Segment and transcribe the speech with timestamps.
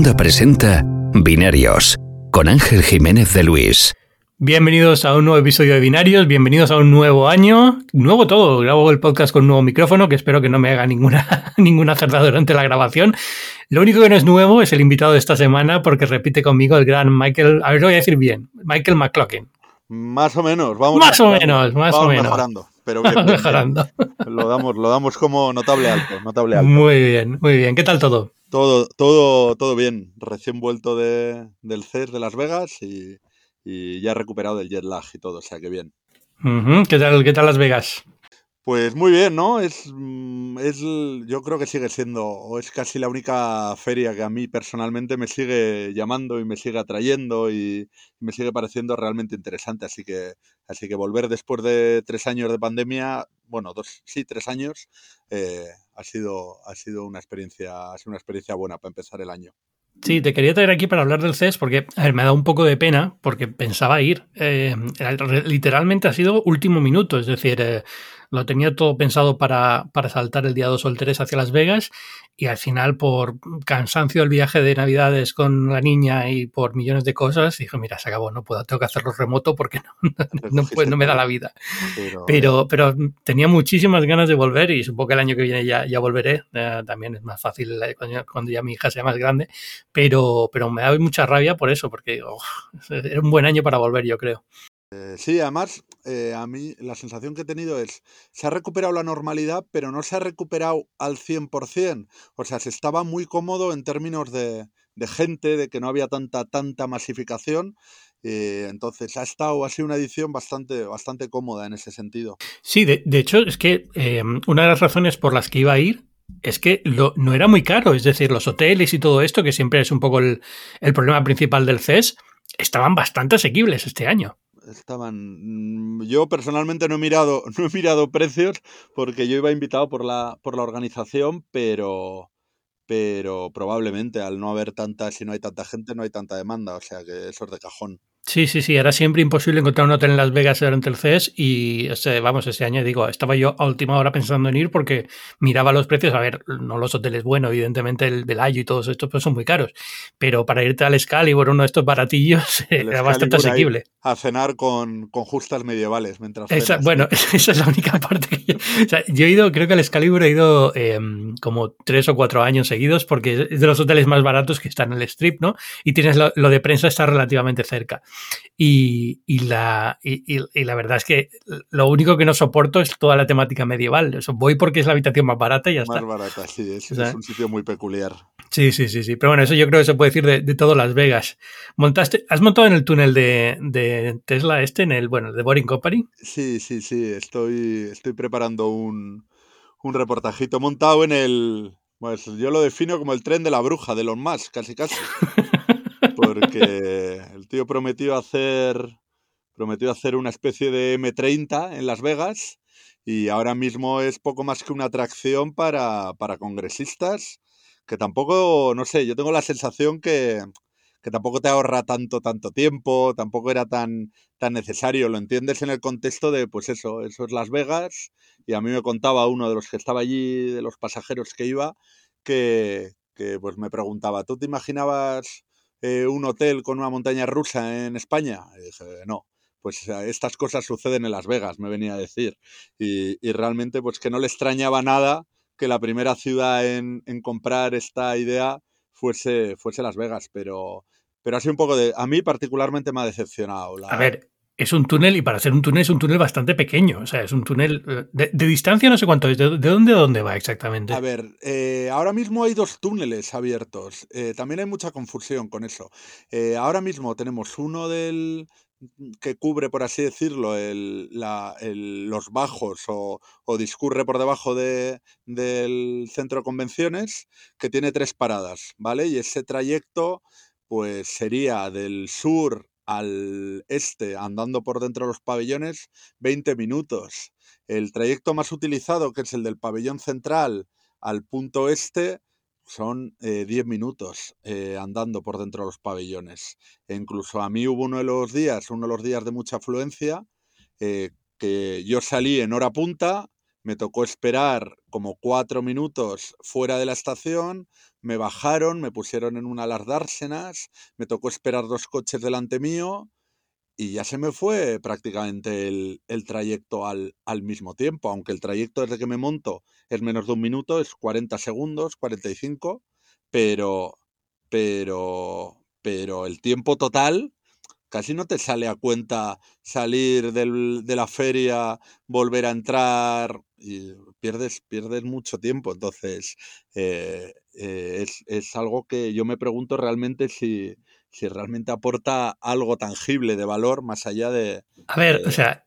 [0.00, 1.94] Onda presenta Binarios
[2.30, 3.92] con Ángel Jiménez de Luis.
[4.38, 8.60] Bienvenidos a un nuevo episodio de Binarios, bienvenidos a un nuevo año, nuevo todo.
[8.60, 11.96] Grabo el podcast con un nuevo micrófono que espero que no me haga ninguna, ninguna
[11.96, 13.14] cerda durante la grabación.
[13.68, 16.78] Lo único que no es nuevo es el invitado de esta semana porque repite conmigo
[16.78, 19.50] el gran Michael, a ver, lo voy a decir bien, Michael McCloughin.
[19.88, 22.24] Más o menos, vamos Más o menos, más o menos.
[22.24, 23.26] mejorando, pero bien.
[23.26, 23.86] Mejorando.
[24.26, 26.70] Lo damos, lo damos como notable alto, notable alto.
[26.70, 27.74] Muy bien, muy bien.
[27.74, 28.32] ¿Qué tal todo?
[28.50, 30.12] Todo, todo, todo bien.
[30.16, 33.16] Recién vuelto de, del CES de Las Vegas y,
[33.64, 35.92] y ya recuperado del jet lag y todo, o sea que bien.
[36.88, 38.02] ¿Qué tal, qué tal Las Vegas?
[38.62, 39.58] Pues muy bien, ¿no?
[39.58, 44.22] Es, mm, es, yo creo que sigue siendo, o es casi la única feria que
[44.22, 47.88] a mí personalmente me sigue llamando y me sigue atrayendo y
[48.20, 49.86] me sigue pareciendo realmente interesante.
[49.86, 50.34] Así que,
[50.68, 54.88] así que volver después de tres años de pandemia, bueno, dos, sí, tres años,
[55.30, 59.30] eh, ha sido, ha sido una experiencia, ha sido una experiencia buena para empezar el
[59.30, 59.52] año.
[60.02, 62.64] Sí, te quería traer aquí para hablar del CES porque, me ha dado un poco
[62.64, 64.24] de pena porque pensaba ir.
[64.34, 64.74] Eh,
[65.44, 67.82] literalmente ha sido último minuto, es decir, eh,
[68.30, 71.50] lo tenía todo pensado para, para saltar el día 2 o el 3 hacia Las
[71.50, 71.90] Vegas
[72.42, 73.34] y al final por
[73.66, 77.98] cansancio del viaje de Navidades con la niña y por millones de cosas, dije, mira,
[77.98, 80.02] se acabó, no puedo, tengo que hacerlo remoto porque no,
[80.50, 81.52] no, puedo- no me da la vida.
[81.94, 85.64] Pero, Pero, pero tenía muchísimas ganas de volver y supongo que el año que viene
[85.66, 86.44] ya, ya volveré.
[86.54, 89.48] Eh, también es más fácil eh, cuando, ya- cuando ya mi hija sea más grande.
[89.92, 93.76] Pero, pero me da mucha rabia por eso, porque "Uf, era un buen año para
[93.76, 94.44] volver, yo creo.
[94.92, 98.02] Eh, sí, además, eh, a mí la sensación que he tenido es,
[98.32, 102.08] se ha recuperado la normalidad, pero no se ha recuperado al 100%.
[102.34, 104.66] O sea, se estaba muy cómodo en términos de,
[105.06, 107.76] gente, de que no había tanta, tanta masificación.
[108.24, 112.36] eh, entonces, ha estado, ha sido una edición bastante, bastante cómoda en ese sentido.
[112.60, 115.78] Sí, de, hecho, es que eh, una de las razones por las que iba a
[115.78, 116.04] ir
[116.42, 116.82] es que
[117.16, 117.94] no era muy caro.
[117.94, 120.40] Es decir, los hoteles y todo esto, que siempre es un poco el
[120.94, 122.16] problema principal del CES,
[122.58, 124.36] estaban bastante asequibles este año.
[124.70, 125.98] Estaban.
[125.98, 128.56] mm, Yo personalmente no he mirado, no he mirado precios
[128.94, 132.30] porque yo iba invitado por la, por la organización, pero,
[132.86, 136.76] pero probablemente al no haber tanta, si no hay tanta gente, no hay tanta demanda.
[136.76, 138.00] O sea que eso es de cajón.
[138.30, 141.32] Sí, sí, sí, era siempre imposible encontrar un hotel en Las Vegas durante el CES
[141.34, 141.88] y
[142.22, 145.08] vamos, ese año digo, estaba yo a última hora pensando en ir porque
[145.40, 149.10] miraba los precios, a ver, no los hoteles buenos, evidentemente el Velayo y todos estos
[149.10, 149.72] pues son muy caros,
[150.16, 153.84] pero para irte al Excalibur, uno de estos baratillos, El era bastante Excalibur asequible.
[154.02, 158.44] A cenar con, con justas medievales mientras Esa- bueno, esa es la única parte que
[158.44, 161.00] yo, o sea, yo he ido, creo que al Excalibur he ido eh,
[161.40, 164.92] como tres o cuatro años seguidos porque es de los hoteles más baratos que están
[164.92, 165.56] en el strip, ¿no?
[165.82, 168.02] Y tienes lo, lo de prensa está relativamente cerca.
[168.62, 171.30] Y, y la, y, la verdad es que
[171.70, 174.12] lo único que no soporto es toda la temática medieval.
[174.12, 176.06] Eso, voy porque es la habitación más barata y ya Más está.
[176.06, 178.14] barata, sí, es, un sitio muy peculiar.
[178.50, 179.16] Sí, sí, sí, sí.
[179.16, 181.38] Pero bueno, eso yo creo que se puede decir de, de todo Las Vegas.
[181.76, 185.66] Montaste, ¿Has montado en el túnel de, de Tesla este, en el, bueno, de Boring
[185.66, 186.04] Company?
[186.16, 189.24] Sí, sí, sí, estoy, estoy preparando un,
[189.82, 191.76] un reportajito montado en el...
[191.98, 194.94] Pues yo lo defino como el tren de la bruja de Elon Musk, casi casi.
[196.16, 198.98] Porque el tío prometió hacer,
[199.54, 202.58] prometió hacer una especie de M30 en Las Vegas
[203.04, 207.40] y ahora mismo es poco más que una atracción para, para congresistas
[207.86, 210.44] que tampoco, no sé, yo tengo la sensación que,
[211.02, 215.70] que tampoco te ahorra tanto, tanto tiempo, tampoco era tan, tan necesario, lo entiendes en
[215.70, 218.12] el contexto de, pues eso, eso es Las Vegas
[218.46, 221.46] y a mí me contaba uno de los que estaba allí, de los pasajeros que
[221.46, 221.74] iba,
[222.22, 225.44] que, que pues me preguntaba, ¿tú te imaginabas
[225.82, 228.40] eh, un hotel con una montaña rusa en España?
[228.62, 229.26] Dije, no.
[229.62, 232.38] Pues eh, estas cosas suceden en Las Vegas, me venía a decir.
[232.78, 235.26] Y, y realmente, pues que no le extrañaba nada
[235.60, 238.60] que la primera ciudad en, comprar esta idea
[238.92, 240.86] fuese, fuese Las Vegas, pero,
[241.22, 241.92] pero sido un poco de...
[241.96, 243.76] A mí particularmente me ha decepcionado.
[243.76, 244.30] La, A ver,
[244.64, 247.00] es un túnel y para ser un túnel es un túnel bastante pequeño.
[247.00, 249.38] O sea, es un túnel eh, de, distancia no sé cuánto es.
[249.38, 250.92] ¿De, de dónde a dónde va exactamente?
[250.92, 254.06] A ver, eh, ahora mismo hay dos túneles abiertos.
[254.10, 255.90] Eh, también hay mucha confusión con eso.
[256.58, 258.46] Ahora mismo tenemos uno del
[259.20, 266.38] que cubre, por así decirlo, los bajos o, o discurre por debajo de- del centro
[266.40, 269.06] de convenciones, que tiene tres paradas, ¿vale?
[269.06, 270.22] Y ese trayecto,
[270.66, 277.32] pues sería del sur al este, andando por dentro de los pabellones, 20 minutos.
[277.68, 280.66] El trayecto más utilizado, que es el del pabellón central
[281.00, 282.18] al punto este,
[282.66, 286.56] son eh, 10 minutos eh, andando por dentro de los pabellones.
[286.88, 289.56] E incluso a mí hubo uno de los días, uno de los días de mucha
[289.58, 290.26] afluencia,
[290.80, 293.26] eh, que yo salí en hora punta,
[293.62, 297.68] me tocó esperar como cuatro minutos fuera de la estación,
[298.02, 303.08] me bajaron, me pusieron en una las dársenas, me tocó esperar dos coches delante mío
[303.76, 308.40] y ya se me fue prácticamente el, el trayecto al, al, mismo tiempo, aunque el
[308.40, 312.82] trayecto desde que me monto es menos de un minuto, es 40 segundos, 45,
[313.30, 313.96] pero,
[314.50, 317.32] pero, pero el tiempo total
[317.90, 323.94] casi no te sale a cuenta salir del, de la feria, volver a entrar, y
[324.20, 325.72] pierdes, pierdes mucho tiempo.
[325.72, 326.36] Entonces,
[326.74, 330.76] eh, eh, es, es, algo que yo me pregunto realmente si,
[331.10, 334.64] si realmente aporta algo tangible de valor más allá de...
[334.88, 335.64] A ver, o sea,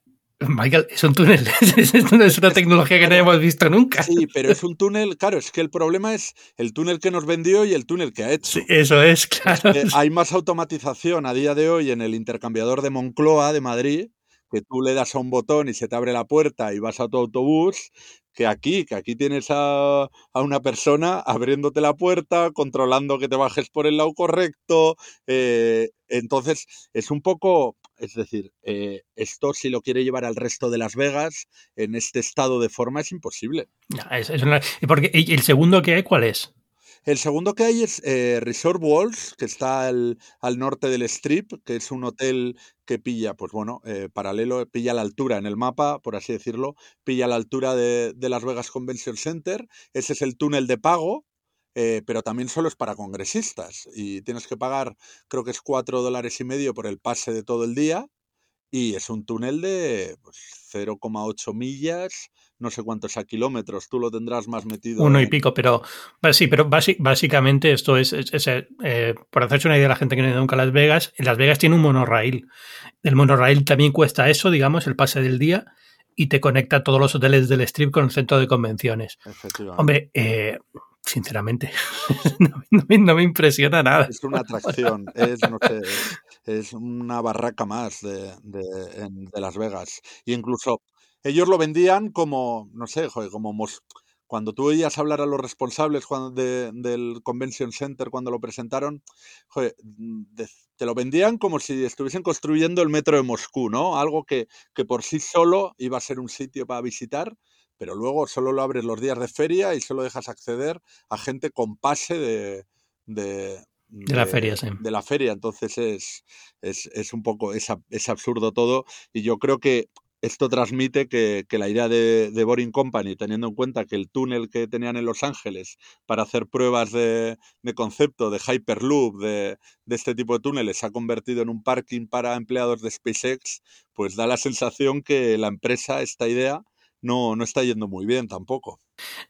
[0.47, 1.47] Michael, es un túnel,
[1.77, 4.03] es una tecnología que no hemos visto nunca.
[4.03, 7.25] Sí, pero es un túnel, claro, es que el problema es el túnel que nos
[7.25, 8.59] vendió y el túnel que ha hecho.
[8.59, 9.71] Sí, eso es, claro.
[9.71, 14.07] Es hay más automatización a día de hoy en el intercambiador de Moncloa de Madrid,
[14.53, 17.00] que tú le das a un botón y se te abre la puerta y vas
[17.00, 17.91] a tu autobús,
[18.33, 23.35] que aquí, que aquí tienes a, a, una persona abriéndote la puerta, controlando que te
[23.35, 24.95] bajes por el lado correcto.
[25.25, 30.69] Eh, entonces, es un poco, es decir, eh, esto si lo quiere llevar al resto
[30.69, 33.69] de Las Vegas en este estado de forma es imposible.
[34.11, 36.53] Es, es una, ¿y, porque, ¿Y el segundo que hay cuál es?
[37.05, 40.17] El segundo que hay es eh, Resort Walls, que está al,
[40.57, 45.01] norte del Strip, que es un hotel que pilla, pues bueno, eh, paralelo, pilla la
[45.01, 49.17] altura en el mapa, por así decirlo, pilla la altura de, de Las Vegas Convention
[49.17, 49.67] Center.
[49.94, 51.25] Ese es el túnel de pago,
[51.75, 54.95] eh, pero también solo es para congresistas y tienes que pagar,
[55.27, 58.07] creo que es cuatro dólares y medio por el pase de todo el día
[58.73, 60.35] y es un túnel de pues,
[60.73, 65.03] 0,8 millas, no sé cuántos a kilómetros, tú lo tendrás más metido.
[65.03, 65.83] Uno y pico, pero
[66.31, 68.47] sí, pero básicamente esto es, es, es
[68.83, 70.71] eh, por hacerse una idea a la gente que no ha ido nunca a Las
[70.71, 72.47] Vegas, en Las Vegas tiene un monorail.
[73.03, 75.65] El monorail también cuesta eso, digamos, el pase del día,
[76.15, 79.19] y te conecta a todos los hoteles del strip con el centro de convenciones.
[79.77, 80.57] Hombre, eh,
[80.99, 81.71] sinceramente,
[82.39, 84.07] no, no, me, impresiona nada.
[84.09, 85.81] Es una atracción, es, no sé,
[86.45, 90.01] es una barraca más de, de, Las Vegas.
[90.25, 90.81] Y incluso
[91.23, 93.53] ellos lo vendían como, no sé, joder, como
[94.27, 99.03] cuando tú oías hablar a los responsables cuando de, del Convention Center cuando lo presentaron,
[100.75, 103.99] te lo vendían como si estuviesen construyendo el metro de Moscú, ¿no?
[103.99, 107.35] Algo que, que por sí solo iba a ser un sitio para visitar
[107.77, 111.51] pero luego solo lo abres los días de feria y solo dejas acceder a gente
[111.51, 112.65] con pase de,
[113.05, 113.61] de,
[113.93, 114.67] de, la feria, sí.
[114.79, 116.23] De la feria, entonces es,
[116.61, 119.89] es, es un poco, es, es, absurdo todo y yo creo que
[120.21, 124.09] esto transmite que, que la idea de, de, Boring Company, teniendo en cuenta que el
[124.09, 129.57] túnel que tenían en Los Ángeles para hacer pruebas de, de concepto, de Hyperloop, de,
[129.85, 133.61] de, este tipo de túneles, se ha convertido en un parking para empleados de SpaceX,
[133.93, 136.63] pues da la sensación que la empresa, esta idea,
[137.03, 138.79] no, no está yendo muy bien tampoco.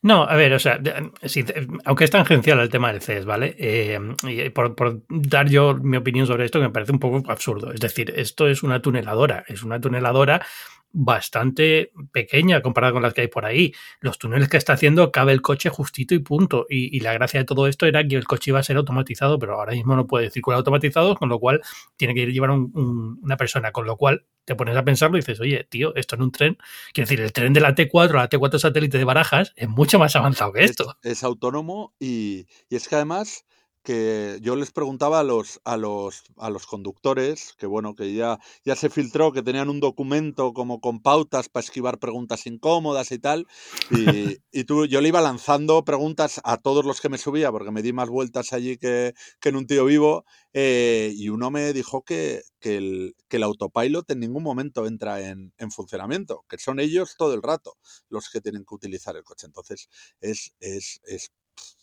[0.01, 0.79] No, a ver, o sea,
[1.23, 1.45] si,
[1.85, 3.55] aunque es tangencial el tema del CES, ¿vale?
[3.57, 7.31] Eh, y por, por, dar yo mi opinión sobre esto, que me parece un poco
[7.31, 7.71] absurdo.
[7.71, 10.45] Es decir, esto es una tuneladora, es una tuneladora
[10.93, 13.73] bastante pequeña comparada con las que hay por ahí.
[13.99, 16.67] Los túneles que está haciendo cabe el coche justito y punto.
[16.69, 19.55] Y, la gracia de todo esto era que el coche iba a ser automatizado, pero
[19.55, 21.61] ahora mismo no puede circular automatizado, con lo cual
[21.97, 25.21] tiene que llevar un, un, una persona, con lo cual te pones a pensarlo y
[25.21, 26.57] dices, oye, tío, esto en un tren,
[26.93, 30.15] quiero decir, el tren de la T4, la T4 satélite de Barajas, es mucho más
[30.15, 30.97] avanzado que esto.
[31.01, 33.45] Es, es autónomo y, y es que además
[33.83, 38.39] que yo les preguntaba a los, a los, a los conductores, que bueno, que ya,
[38.65, 43.19] ya se filtró, que tenían un documento como con pautas para esquivar preguntas incómodas y
[43.19, 43.45] tal,
[43.91, 43.95] y,
[44.51, 47.81] y tú, yo le iba lanzando preguntas a todos los que me subía, porque me
[47.81, 52.03] di más vueltas allí que, que en un tío vivo, eh, y uno me dijo
[52.03, 56.79] que, que, el, que el autopilot en ningún momento entra en, en, funcionamiento, que son
[56.79, 57.75] ellos todo el rato
[58.09, 59.47] los que tienen que utilizar el coche.
[59.47, 59.89] Entonces,
[60.21, 61.31] es, es, es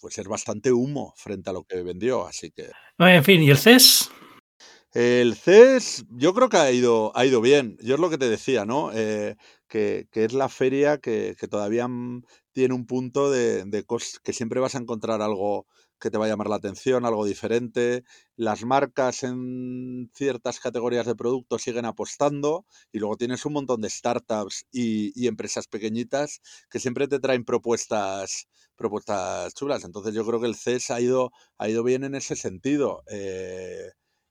[0.01, 2.71] pues es bastante humo frente a lo que vendió, así que...
[2.99, 4.11] En fin, ¿y el CES?
[4.93, 7.77] El CES yo creo que ha ido, ha ido bien.
[7.81, 8.91] Yo es lo que te decía, ¿no?
[8.93, 9.37] Eh,
[9.69, 11.89] que, que, es la feria que, que todavía
[12.53, 13.85] tiene un punto de, de
[14.25, 15.67] que siempre vas a encontrar algo
[16.01, 18.05] que te va a llamar la atención, algo diferente.
[18.37, 23.91] Las marcas en ciertas categorías de productos siguen apostando y luego tienes un montón de
[23.91, 26.41] startups y, empresas pequeñitas
[26.71, 29.85] que siempre te traen propuestas, propuestas chulas.
[29.85, 33.03] Entonces yo creo que el CES ha ido, ha ido bien en ese sentido.
[33.11, 33.91] Eh,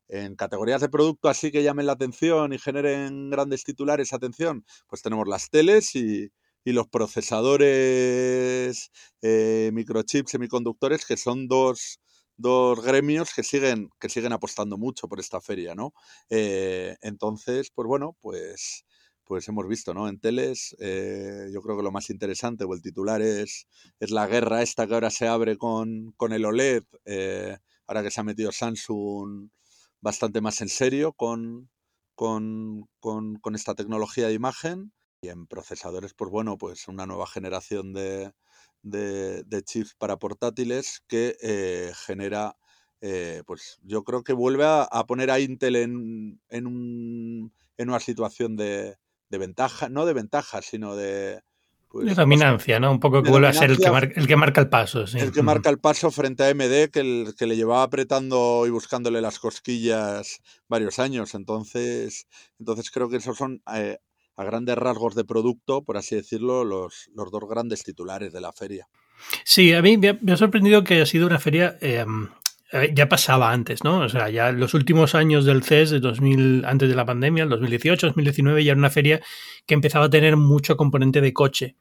[0.10, 5.04] en categorías de producto así que llamen la atención y generen grandes titulares atención, pues
[5.04, 6.32] tenemos las teles y,
[6.64, 12.00] y los procesadores, eh, microchips, semiconductores, que son dos,
[12.38, 15.94] dos gremios que siguen, que siguen apostando mucho por esta feria, ¿no?
[16.30, 18.86] Eh, entonces, pues bueno, pues
[19.30, 20.10] pues hemos visto, ¿no?
[20.10, 23.68] En teles, eh, yo creo que lo más interesante o el titular es,
[24.00, 28.22] la guerra esta que ahora se abre con, con el OLED, eh, ahora que se
[28.22, 29.52] ha metido Samsung
[30.02, 31.70] bastante más en serio con,
[32.16, 34.94] con, con, esta tecnología de imagen.
[35.22, 38.32] Y en procesadores, pues bueno, pues una nueva generación de,
[38.84, 42.56] de, chips para portátiles que eh, genera,
[43.46, 48.00] pues yo creo que vuelve a, a poner a Intel en, en, un, en una
[48.00, 48.98] situación de,
[49.30, 51.42] de ventaja, no de ventaja, sino de...
[51.88, 52.92] Pues, de dominancia, ¿no?
[52.92, 55.08] Un poco que vuelve a ser el que, marca, el que marca el paso.
[55.08, 55.18] Sí.
[55.18, 58.70] El que marca el paso frente a MD, que, el, que le llevaba apretando y
[58.70, 61.34] buscándole las cosquillas varios años.
[61.34, 62.28] Entonces,
[62.60, 63.98] entonces creo que esos son, eh,
[64.40, 68.54] a grandes rasgos de producto, por así decirlo, los, los dos grandes titulares de la
[68.54, 68.88] feria.
[69.44, 72.06] Sí, a mí me ha, sorprendido que haya sido una feria eh,
[72.94, 74.00] ya pasaba antes, ¿no?
[74.00, 77.50] O sea, ya los últimos años del CES, de 2000, antes de la pandemia, el
[77.50, 79.20] 2018, 2019, ya era una feria
[79.66, 81.76] que empezaba a tener mucho componente de coche.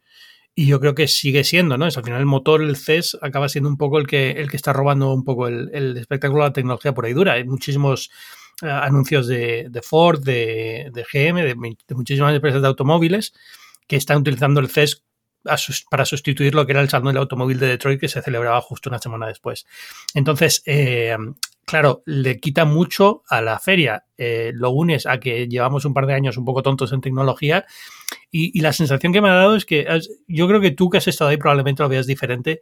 [0.53, 1.87] Y yo creo que sigue siendo, ¿no?
[1.87, 4.57] Es, al final el motor, el CES, acaba siendo un poco el que, el que
[4.57, 7.35] está robando un poco el, el espectáculo de la tecnología por ahí dura.
[7.35, 8.11] Hay muchísimos
[8.63, 13.33] anuncios de, Ford, de, GM, de, de muchísimas empresas de automóviles
[13.87, 15.05] que están utilizando el CES
[15.91, 18.91] para sustituir lo que era el Salón del Automóvil de Detroit que se celebraba justo
[18.91, 19.67] una semana después.
[20.15, 21.17] Entonces, eh,
[21.65, 24.05] claro, le quita mucho a la feria.
[24.17, 27.67] Eh, lo unes a que llevamos un par de años un poco tontos en tecnología
[28.31, 29.87] y, la sensación que me ha dado es que
[30.27, 32.61] yo creo que tú que has estado ahí probablemente lo veas diferente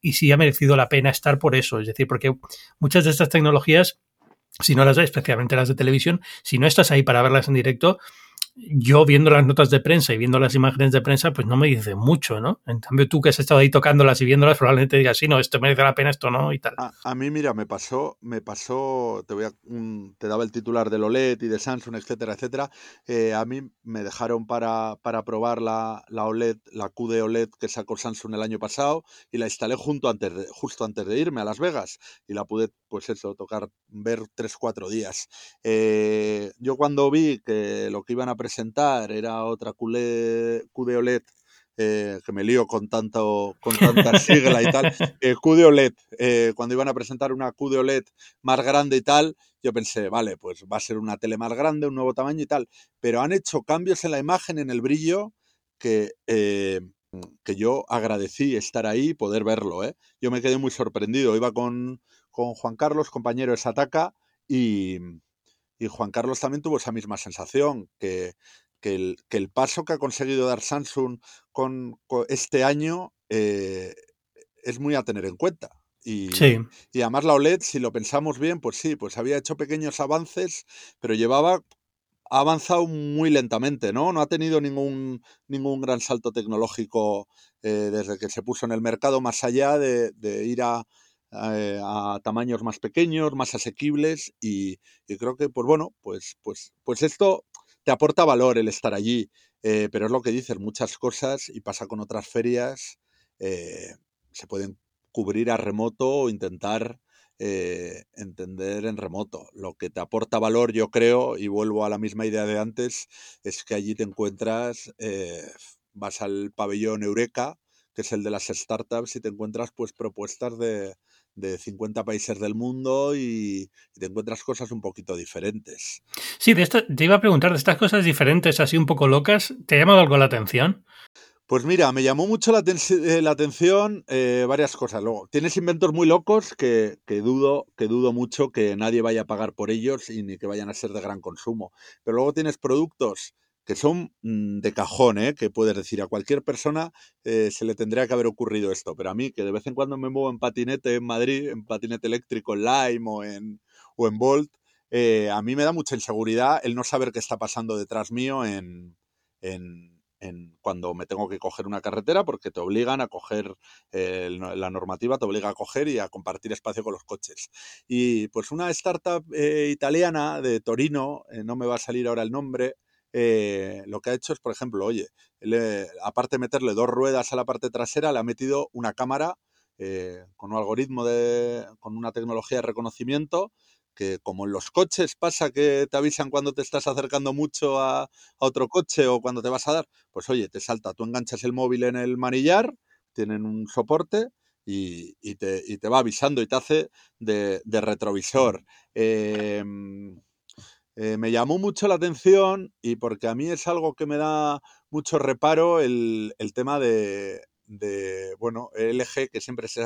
[0.00, 1.78] y sí ha merecido la pena estar por eso.
[1.78, 2.34] Es decir, porque
[2.78, 4.00] muchas de estas tecnologías,
[4.60, 7.98] si no las especialmente las de televisión, si no estás ahí para verlas en directo,
[8.56, 11.66] yo viendo las notas de prensa y viendo las imágenes de prensa, pues no me
[11.66, 12.60] dice mucho, ¿no?
[12.66, 15.58] En cambio, tú que has estado ahí tocándolas y viéndolas, probablemente digas, sí, no, esto
[15.60, 16.74] merece la pena, esto no, y tal.
[16.78, 19.52] A, mí, mira, me pasó, me pasó, te voy a,
[20.18, 22.70] te daba el titular del OLED y de Samsung, etcétera, etcétera.
[23.06, 27.68] Eh, a mí me dejaron para, para probar la, la, OLED, la QD OLED que
[27.68, 31.44] sacó Samsung el año pasado y la instalé junto antes justo antes de irme a
[31.44, 35.28] Las Vegas y la pude, pues eso, tocar, ver tres, cuatro días.
[35.64, 41.22] Eh, yo cuando vi que lo que iban a presentar era otra QD OLED,
[41.78, 46.52] eh, que me lío con tanto con tanta sigla y tal, eh, QD OLED, eh,
[46.54, 48.04] cuando iban a presentar una QD OLED
[48.42, 51.86] más grande y tal, yo pensé, vale, pues va a ser una tele más grande,
[51.86, 52.68] un nuevo tamaño y tal,
[53.00, 55.32] pero han hecho cambios en la imagen, en el brillo,
[55.78, 56.80] que, eh,
[57.44, 59.80] que yo agradecí estar ahí y poder verlo.
[60.20, 64.12] Yo me quedé muy sorprendido, iba con, con Juan Carlos, compañero de Sataka,
[64.46, 64.98] y,
[65.84, 68.34] y Juan Carlos también tuvo esa misma sensación, que,
[68.80, 71.20] que, el, que el, paso que ha conseguido dar Samsung
[71.52, 73.94] con, con este año eh,
[74.62, 75.70] es muy a tener en cuenta.
[76.02, 76.58] Y, sí.
[76.92, 80.66] y además la OLED, si lo pensamos bien, pues sí, pues había hecho pequeños avances,
[81.00, 81.60] pero llevaba
[82.30, 84.12] ha avanzado muy lentamente, ¿no?
[84.12, 87.28] No ha tenido ningún, ningún gran salto tecnológico
[87.62, 90.84] eh, desde que se puso en el mercado, más allá de, de ir a,
[91.52, 94.78] eh, a tamaños más pequeños, más asequibles y,
[95.18, 97.44] creo que, pues bueno, pues, pues, pues esto
[97.84, 99.30] te aporta valor el estar allí,
[99.62, 102.98] eh, pero es lo que dices, muchas cosas y pasa con otras ferias,
[103.38, 103.94] eh,
[104.32, 104.78] se pueden
[105.12, 106.98] cubrir a remoto o intentar
[107.40, 109.48] eh, entender en remoto.
[109.54, 113.08] Lo que te aporta valor, yo creo, y vuelvo a la misma idea de antes,
[113.42, 115.42] es que allí te encuentras, eh,
[115.92, 117.58] vas al pabellón Eureka,
[117.94, 120.94] que es el de las startups, y te encuentras pues propuestas de,
[121.34, 126.02] de 50 países del mundo y, y, te encuentras cosas un poquito diferentes.
[126.38, 129.54] Sí, de esto, te iba a preguntar, de estas cosas diferentes, así un poco locas,
[129.66, 130.84] ¿te ha llamado algo la atención?
[131.46, 132.78] Pues mira, me llamó mucho la, ten
[133.22, 135.02] la atención eh, varias cosas.
[135.02, 139.26] Luego, tienes inventos muy locos que, que, dudo, que dudo mucho que nadie vaya a
[139.26, 141.70] pagar por ellos y ni que vayan a ser de gran consumo.
[142.02, 145.34] Pero luego tienes productos que son mm, de cajón, ¿eh?
[145.34, 146.92] que puedes decir a cualquier persona
[147.24, 149.74] eh, se le tendría que haber ocurrido esto, pero a mí que de vez en
[149.74, 153.60] cuando me muevo en patinete en Madrid, en patinete eléctrico en Lime o en,
[153.96, 154.50] o en Bolt,
[154.90, 158.44] eh, a mí me da mucha inseguridad el no saber qué está pasando detrás mío
[158.44, 158.96] en,
[159.40, 163.54] en, en, cuando me tengo que coger una carretera porque te obligan a coger,
[163.92, 167.50] eh, la normativa te obliga a coger y a compartir espacio con los coches.
[167.88, 172.76] Y pues una startup italiana de Torino, no me va a salir ahora el nombre,
[173.16, 175.06] eh, lo que ha hecho es, por ejemplo, oye,
[175.38, 179.36] le, aparte de meterle dos ruedas a la parte trasera, le ha metido una cámara
[179.78, 183.52] eh, con un algoritmo de, con una tecnología de reconocimiento
[183.94, 188.02] que como en los coches pasa que te avisan cuando te estás acercando mucho a,
[188.02, 191.44] a, otro coche o cuando te vas a dar, pues oye, te salta, tú enganchas
[191.44, 192.74] el móvil en el manillar,
[193.12, 194.26] tienen un soporte
[194.66, 196.90] y, y, te, y te, va avisando y te hace
[197.20, 198.64] de, de retrovisor.
[198.96, 199.62] Eh,
[200.96, 204.60] eh, me llamó mucho la atención y porque a mí es algo que me da
[204.90, 207.40] mucho reparo el, tema de,
[208.38, 209.84] bueno, LG, que siempre se,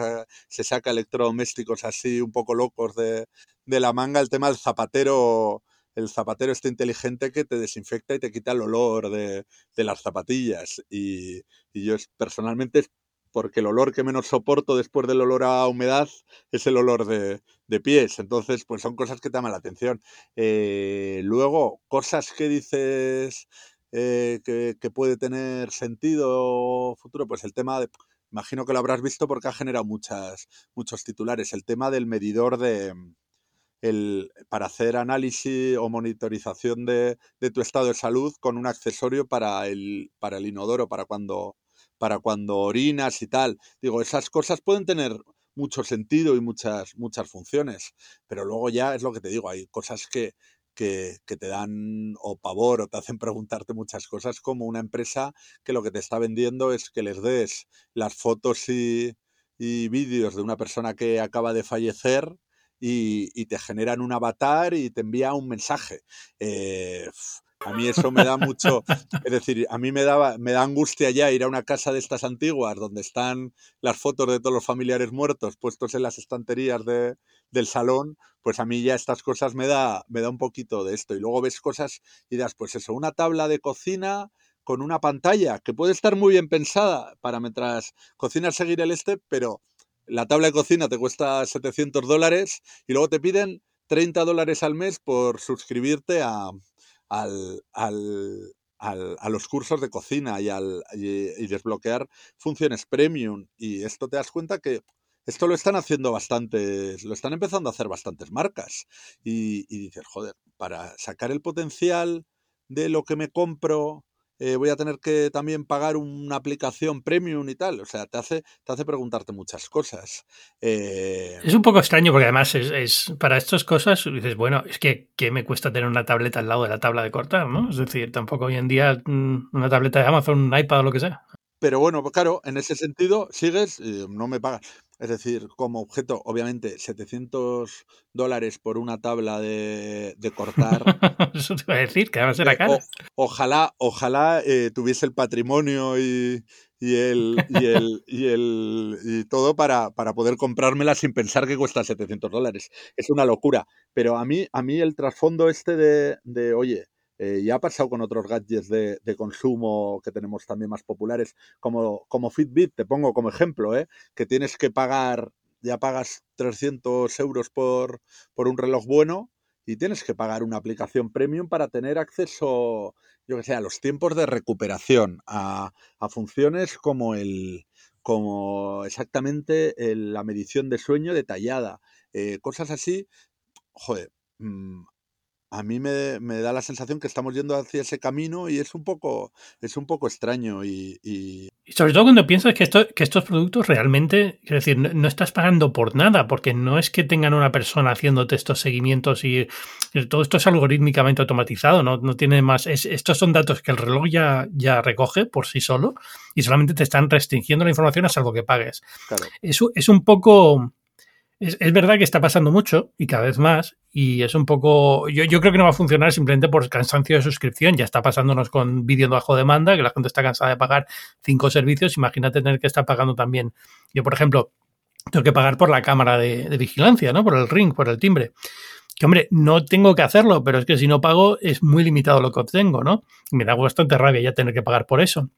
[0.49, 3.27] se, saca electrodomésticos así un poco locos de,
[3.67, 5.63] la manga, el tema del zapatero,
[5.95, 9.45] el zapatero este inteligente que te desinfecta y te quita el olor de,
[9.77, 10.83] las zapatillas.
[10.91, 11.41] Y,
[11.73, 12.87] y yo personalmente
[13.33, 16.09] porque el olor que menos soporto después del olor a humedad
[16.53, 17.41] es el olor de,
[17.81, 18.19] pies.
[18.19, 20.03] Entonces, pues son cosas que te llaman la atención.
[20.37, 23.49] Eh, luego, cosas que dices
[23.93, 27.89] eh, que, puede tener sentido futuro, pues el tema de,
[28.33, 32.59] imagino que lo habrás visto porque ha generado muchas, muchos titulares, el tema del medidor
[32.59, 32.95] de...
[33.81, 39.29] El, para hacer análisis o monitorización de, de tu estado de salud con un accesorio
[39.29, 41.55] para el, para el inodoro, para cuando
[41.99, 43.59] para cuando orinas y tal.
[43.83, 45.17] Digo, esas cosas pueden tener
[45.55, 47.95] mucho sentido y muchas, muchas funciones,
[48.27, 50.35] pero luego ya es lo que te digo, hay cosas que,
[50.79, 55.33] que, te dan o pavor o te hacen preguntarte muchas cosas como una empresa
[55.65, 59.17] que lo que te está vendiendo es que les des las fotos y,
[59.59, 62.37] vídeos de una persona que acaba de fallecer
[62.79, 66.03] y, te generan un avatar y te envía un mensaje.
[66.39, 67.09] Eh,
[67.61, 68.85] a mí eso me da mucho,
[69.25, 71.99] es decir, a mí me, daba, me da angustia ya ir a una casa de
[71.99, 76.85] estas antiguas donde están las fotos de todos los familiares muertos puestos en las estanterías
[76.85, 77.17] de,
[77.51, 80.95] del salón, pues a mí ya estas cosas me da, me da un poquito de
[80.95, 81.15] esto.
[81.15, 82.01] Y luego ves cosas
[82.31, 84.31] y das, pues eso, una tabla de cocina
[84.65, 89.19] con una pantalla que puede estar muy bien pensada para mientras cocinas seguir el este,
[89.29, 89.63] pero
[90.07, 94.75] la tabla de cocina te cuesta 700 dólares y luego te piden 30 dólares al
[94.75, 96.51] mes por suscribirte a,
[97.09, 103.47] al, al, al, a los cursos de cocina y, al, y, desbloquear funciones premium.
[103.57, 104.81] Y esto te das cuenta que
[105.27, 108.87] esto lo están haciendo bastantes, lo están empezando a hacer bastantes marcas.
[109.23, 112.25] Y, y dices, joder, para sacar el potencial
[112.69, 114.05] de lo que me compro
[114.39, 117.81] eh, voy a tener que también pagar una aplicación premium y tal.
[117.81, 120.25] O sea, te hace, te hace preguntarte muchas cosas.
[120.61, 125.11] Eh, es un poco extraño porque además es, para estas cosas dices, bueno, es que
[125.17, 127.49] ¿qué me cuesta tener una tableta al lado de la tabla de cortar?
[127.49, 127.71] ¿no?
[127.71, 130.93] Es decir, tampoco hoy en día mm, una tableta de Amazon, un iPad o lo
[130.93, 131.23] que sea.
[131.61, 134.61] Pero bueno, pues claro, en ese sentido sigues, no me pagas.
[134.99, 140.83] Es decir, como objeto, obviamente, 700 dólares por una tabla de, cortar.
[141.35, 142.49] Eso te iba a decir, que va a ser.
[142.49, 142.79] Eh,
[143.15, 146.43] ojalá, ojalá eh, tuviese el patrimonio y,
[146.81, 151.85] el, y, el, y, el, y todo para, para poder comprármela sin pensar que cuesta
[151.85, 152.71] 700 dólares.
[152.97, 153.67] Es una locura.
[153.95, 156.87] Pero a mí, a mí el trasfondo este de, de oye,
[157.19, 162.05] eh, ya ha pasado con otros gadgets de, consumo que tenemos también más populares, como,
[162.09, 163.89] como Fitbit, te pongo como ejemplo, ¿eh?
[164.15, 168.01] que tienes que pagar, ya pagas 300 euros por,
[168.35, 169.31] por un reloj bueno
[169.67, 172.95] y tienes que pagar una aplicación premium para tener acceso,
[173.27, 175.73] yo que sé, a los tiempos de recuperación, a,
[176.11, 177.67] funciones como el
[178.01, 181.83] como exactamente la medición de sueño detallada,
[182.15, 183.07] eh, cosas así,
[183.73, 184.85] joder, mm,
[185.51, 188.85] a mí me, da la sensación que estamos yendo hacia ese camino y es un
[188.85, 190.65] poco, es un poco extraño.
[190.65, 191.49] Y, y...
[191.69, 195.73] sobre todo cuando piensas que, esto, que estos productos realmente, es decir, no, estás pagando
[195.73, 199.49] por nada, porque no es que tengan una persona haciéndote estos seguimientos y,
[200.11, 202.67] todo esto es algorítmicamente automatizado, no, no tiene más.
[202.67, 205.95] estos son datos que el reloj ya, ya recoge por sí solo
[206.35, 208.83] y solamente te están restringiendo la información a salvo que pagues.
[209.09, 209.25] Claro.
[209.41, 210.75] Eso es un poco
[211.41, 215.09] es, verdad que está pasando mucho y cada vez más, y es un poco.
[215.09, 217.77] Yo, creo que no va a funcionar simplemente por cansancio de suscripción.
[217.77, 220.87] Ya está pasándonos con vídeo bajo demanda, que la gente está cansada de pagar
[221.23, 221.97] cinco servicios.
[221.97, 223.53] Imagínate tener que estar pagando también.
[223.95, 224.51] Yo, por ejemplo,
[225.13, 227.23] tengo que pagar por la cámara de, vigilancia, ¿no?
[227.23, 228.33] Por el ring, por el timbre.
[228.97, 232.21] Que hombre, no tengo que hacerlo, pero es que si no pago es muy limitado
[232.21, 233.05] lo que obtengo, ¿no?
[233.31, 235.31] Me da bastante rabia ya tener que pagar por eso.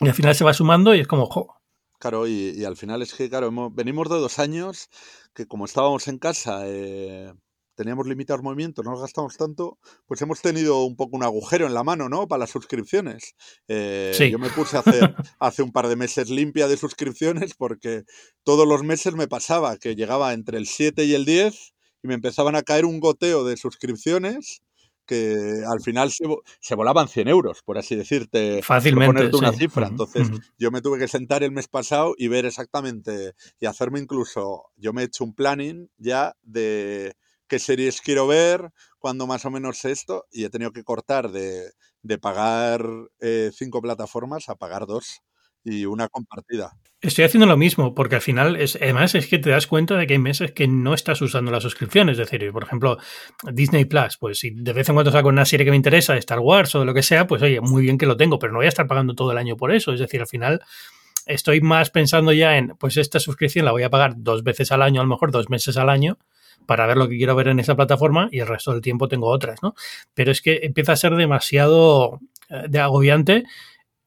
[0.00, 1.56] Y al final se va sumando y es como, jo.
[1.98, 4.88] Claro, y, al final es que, claro, venimos de dos años
[5.34, 7.32] que como estábamos en casa, eh,
[7.74, 11.74] teníamos limitados movimientos, no nos gastamos tanto, pues hemos tenido un poco un agujero en
[11.74, 12.28] la mano, ¿no?
[12.28, 13.34] Para las suscripciones.
[13.68, 18.04] Eh, yo me puse a hacer hace un par de meses limpia de suscripciones porque
[18.44, 22.14] todos los meses me pasaba que llegaba entre el 7 y el 10 y me
[22.14, 24.62] empezaban a caer un goteo de suscripciones
[25.06, 28.62] que al final se, volaban 100 euros, por así decirte.
[28.62, 29.14] Fácilmente.
[29.14, 29.86] Ponerte una cifra.
[29.88, 34.70] Entonces, yo me tuve que sentar el mes pasado y ver exactamente y hacerme incluso.
[34.76, 37.14] Yo me he hecho un planning ya de
[37.48, 41.72] qué series quiero ver, cuándo más o menos esto, y he tenido que cortar de,
[42.20, 42.82] pagar
[43.20, 45.20] eh, cinco plataformas a pagar dos.
[45.64, 46.72] Y una compartida.
[47.00, 50.06] Estoy haciendo lo mismo, porque al final, es, además es que te das cuenta de
[50.06, 52.08] que hay meses que no estás usando la suscripción.
[52.08, 52.96] Es decir, por ejemplo,
[53.52, 56.38] Disney Plus, pues si de vez en cuando saco una serie que me interesa, Star
[56.38, 58.60] Wars o de lo que sea, pues oye, muy bien que lo tengo, pero no
[58.60, 59.92] voy a estar pagando todo el año por eso.
[59.92, 60.60] Es decir, al final
[61.26, 64.82] estoy más pensando ya en, pues esta suscripción la voy a pagar dos veces al
[64.82, 66.18] año, a lo mejor dos meses al año,
[66.66, 69.28] para ver lo que quiero ver en esa plataforma y el resto del tiempo tengo
[69.28, 69.74] otras, ¿no?
[70.14, 73.44] Pero es que empieza a ser demasiado eh, de agobiante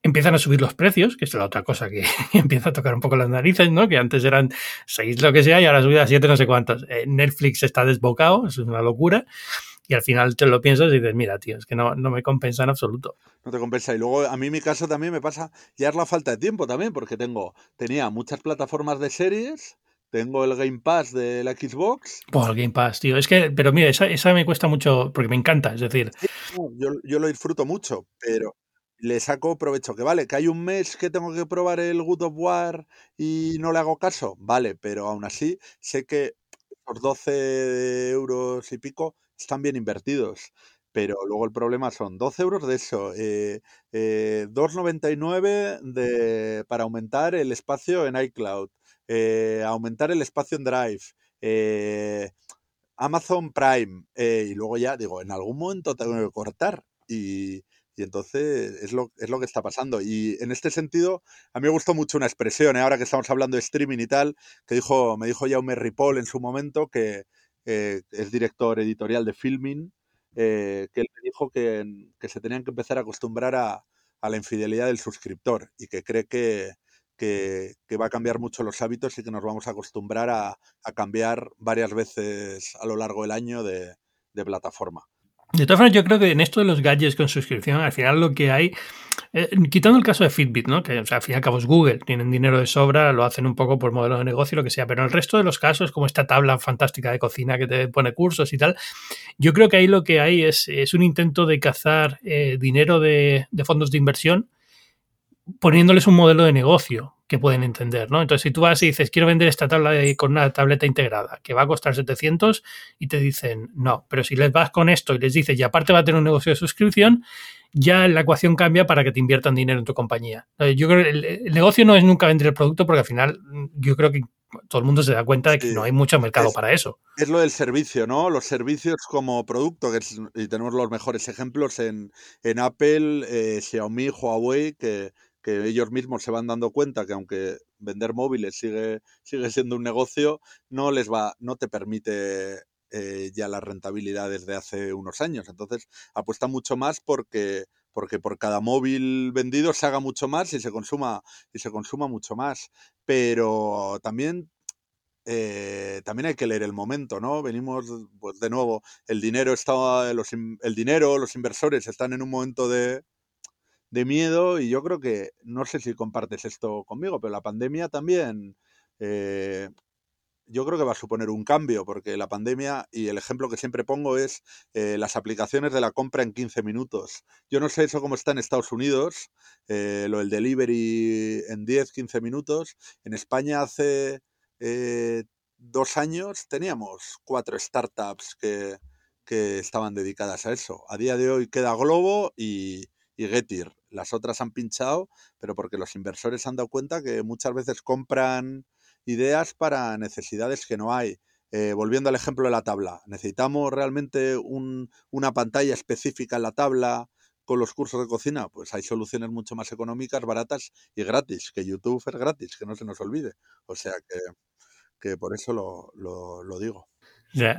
[0.05, 3.01] empiezan a subir los precios, que es la otra cosa que empieza a tocar un
[3.01, 3.89] poco las narices, ¿no?
[3.89, 4.49] Que antes eran
[4.85, 6.85] 6 lo que sea y ahora subida a 7 no sé cuántos.
[6.89, 9.25] Eh, Netflix está desbocado, es una locura.
[9.87, 12.21] Y al final te lo piensas y dices, mira, tío, es que no, no me
[12.23, 13.17] compensa en absoluto.
[13.43, 13.93] No te compensa.
[13.93, 16.67] Y luego a mí mi caso también me pasa, ya es la falta de tiempo
[16.67, 19.77] también, porque tengo, tenía muchas plataformas de series,
[20.11, 22.21] tengo el Game Pass de la Xbox.
[22.31, 23.17] Pues el Game Pass, tío.
[23.17, 25.73] Es que, pero mira, esa, esa me cuesta mucho porque me encanta.
[25.73, 26.11] Es decir,
[26.77, 28.55] yo, yo, lo disfruto mucho, pero
[28.99, 29.95] le saco provecho.
[29.95, 33.57] Que vale, que hay un mes que tengo que probar el Good of War y
[33.59, 34.35] no le hago caso.
[34.39, 36.35] Vale, pero aún así sé que
[36.87, 40.51] los 12 euros y pico están bien invertidos.
[40.91, 47.35] Pero luego el problema son 12 euros de eso, eh, eh, 2,99 de, para aumentar
[47.35, 48.69] el espacio en iCloud,
[49.09, 51.01] eh, aumentar el espacio en Drive,
[51.41, 52.29] eh,
[52.97, 56.83] Amazon Prime, y luego ya digo, en algún momento tengo que cortar.
[57.07, 57.63] Y,
[57.95, 60.01] y entonces es lo, es lo que está pasando.
[60.01, 62.81] Y en este sentido, a mí me gustó mucho una expresión, ¿eh?
[62.81, 64.35] ahora que estamos hablando de streaming y tal,
[64.67, 67.23] que dijo, me dijo Jaume Ripoll en su momento, que
[67.65, 69.93] eh, es director editorial de Filming,
[70.35, 73.83] eh, que él me dijo que, que, se tenían que empezar a acostumbrar a,
[74.21, 76.71] la infidelidad del suscriptor y que cree que,
[77.17, 80.57] que, va a cambiar mucho los hábitos y que nos vamos a acostumbrar a,
[80.95, 83.95] cambiar varias veces a lo largo del año de
[84.45, 85.03] plataforma.
[85.53, 88.19] De todas formas, yo creo que en esto de los gadgets con suscripción, al final
[88.19, 88.71] lo que hay,
[89.31, 90.83] eh, quitando el caso de Fitbit, ¿no?
[90.83, 93.23] que o sea, al fin y al cabo es Google, tienen dinero de sobra, lo
[93.23, 95.43] hacen un poco por modelo de negocio, lo que sea, pero en el resto de
[95.43, 98.75] los casos, como esta tabla fantástica de cocina que te pone cursos y tal,
[99.37, 102.99] yo creo que ahí lo que hay es, es un intento de cazar eh, dinero
[102.99, 104.49] de fondos de inversión
[105.59, 108.21] poniéndoles un modelo de negocio que pueden entender, ¿no?
[108.21, 111.53] Entonces, si tú vas y dices, quiero vender esta tabla con una tableta integrada, que
[111.53, 112.63] va a costar 700,
[112.99, 115.93] y te dicen, no, pero si les vas con esto y les dices, y aparte
[115.93, 117.23] va a tener un negocio de suscripción,
[117.73, 120.47] ya la ecuación cambia para que te inviertan dinero en tu compañía.
[120.75, 123.39] Yo creo que el, negocio no es nunca vender el producto, porque al final
[123.75, 124.21] yo creo que
[124.69, 126.71] todo el mundo se da cuenta de que sí, no hay mucho mercado es, para
[126.71, 126.99] eso.
[127.17, 128.29] Es lo del servicio, ¿no?
[128.29, 132.11] Los servicios como producto, que es, y tenemos los mejores ejemplos en,
[132.43, 135.11] en Apple, eh, Xiaomi, Huawei, que
[135.45, 139.83] que ellos mismos se van dando cuenta que aunque vender móviles sigue, sigue siendo un
[139.83, 145.47] negocio, no les va, no te permite eh, ya las rentabilidades de hace unos años.
[145.47, 150.59] Entonces apuesta mucho más porque, porque por cada móvil vendido se haga mucho más y
[150.59, 151.21] se consuma,
[151.53, 152.71] y se consuma mucho más.
[153.05, 154.49] Pero también
[155.25, 157.43] eh, también hay que leer el momento, ¿no?
[157.43, 157.85] Venimos,
[158.19, 162.67] pues de nuevo, el dinero está, los, el dinero, los inversores están en un momento
[162.67, 163.03] de,
[163.89, 167.89] de miedo y yo creo que, no sé si compartes esto conmigo, pero la pandemia
[167.89, 168.57] también,
[168.99, 169.69] eh,
[170.47, 173.57] yo creo que va a suponer un cambio, porque la pandemia, y el ejemplo que
[173.57, 174.43] siempre pongo es
[174.73, 177.23] eh, las aplicaciones de la compra en 15 minutos.
[177.49, 179.31] Yo no sé eso cómo está en Estados Unidos,
[179.67, 182.77] eh, lo del delivery en 10, 15 minutos.
[183.03, 184.21] En España hace
[185.57, 188.77] dos años teníamos cuatro startups que,
[189.25, 190.83] que estaban dedicadas a eso.
[190.89, 192.85] A día de hoy queda Globo y,
[193.17, 193.71] y Getir.
[193.89, 198.65] Las otras han pinchado, pero porque los inversores han dado cuenta que muchas veces compran
[199.05, 201.17] ideas para necesidades que no hay.
[201.51, 206.51] Eh, volviendo al ejemplo de la tabla, ¿necesitamos realmente un, una pantalla específica en la
[206.51, 207.07] tabla
[207.45, 208.49] con los cursos de cocina?
[208.49, 212.75] Pues hay soluciones mucho más económicas, baratas y gratis, que YouTube es gratis, que no
[212.75, 213.33] se nos olvide.
[213.67, 214.19] O sea que,
[214.99, 216.87] que por eso lo, lo, lo digo.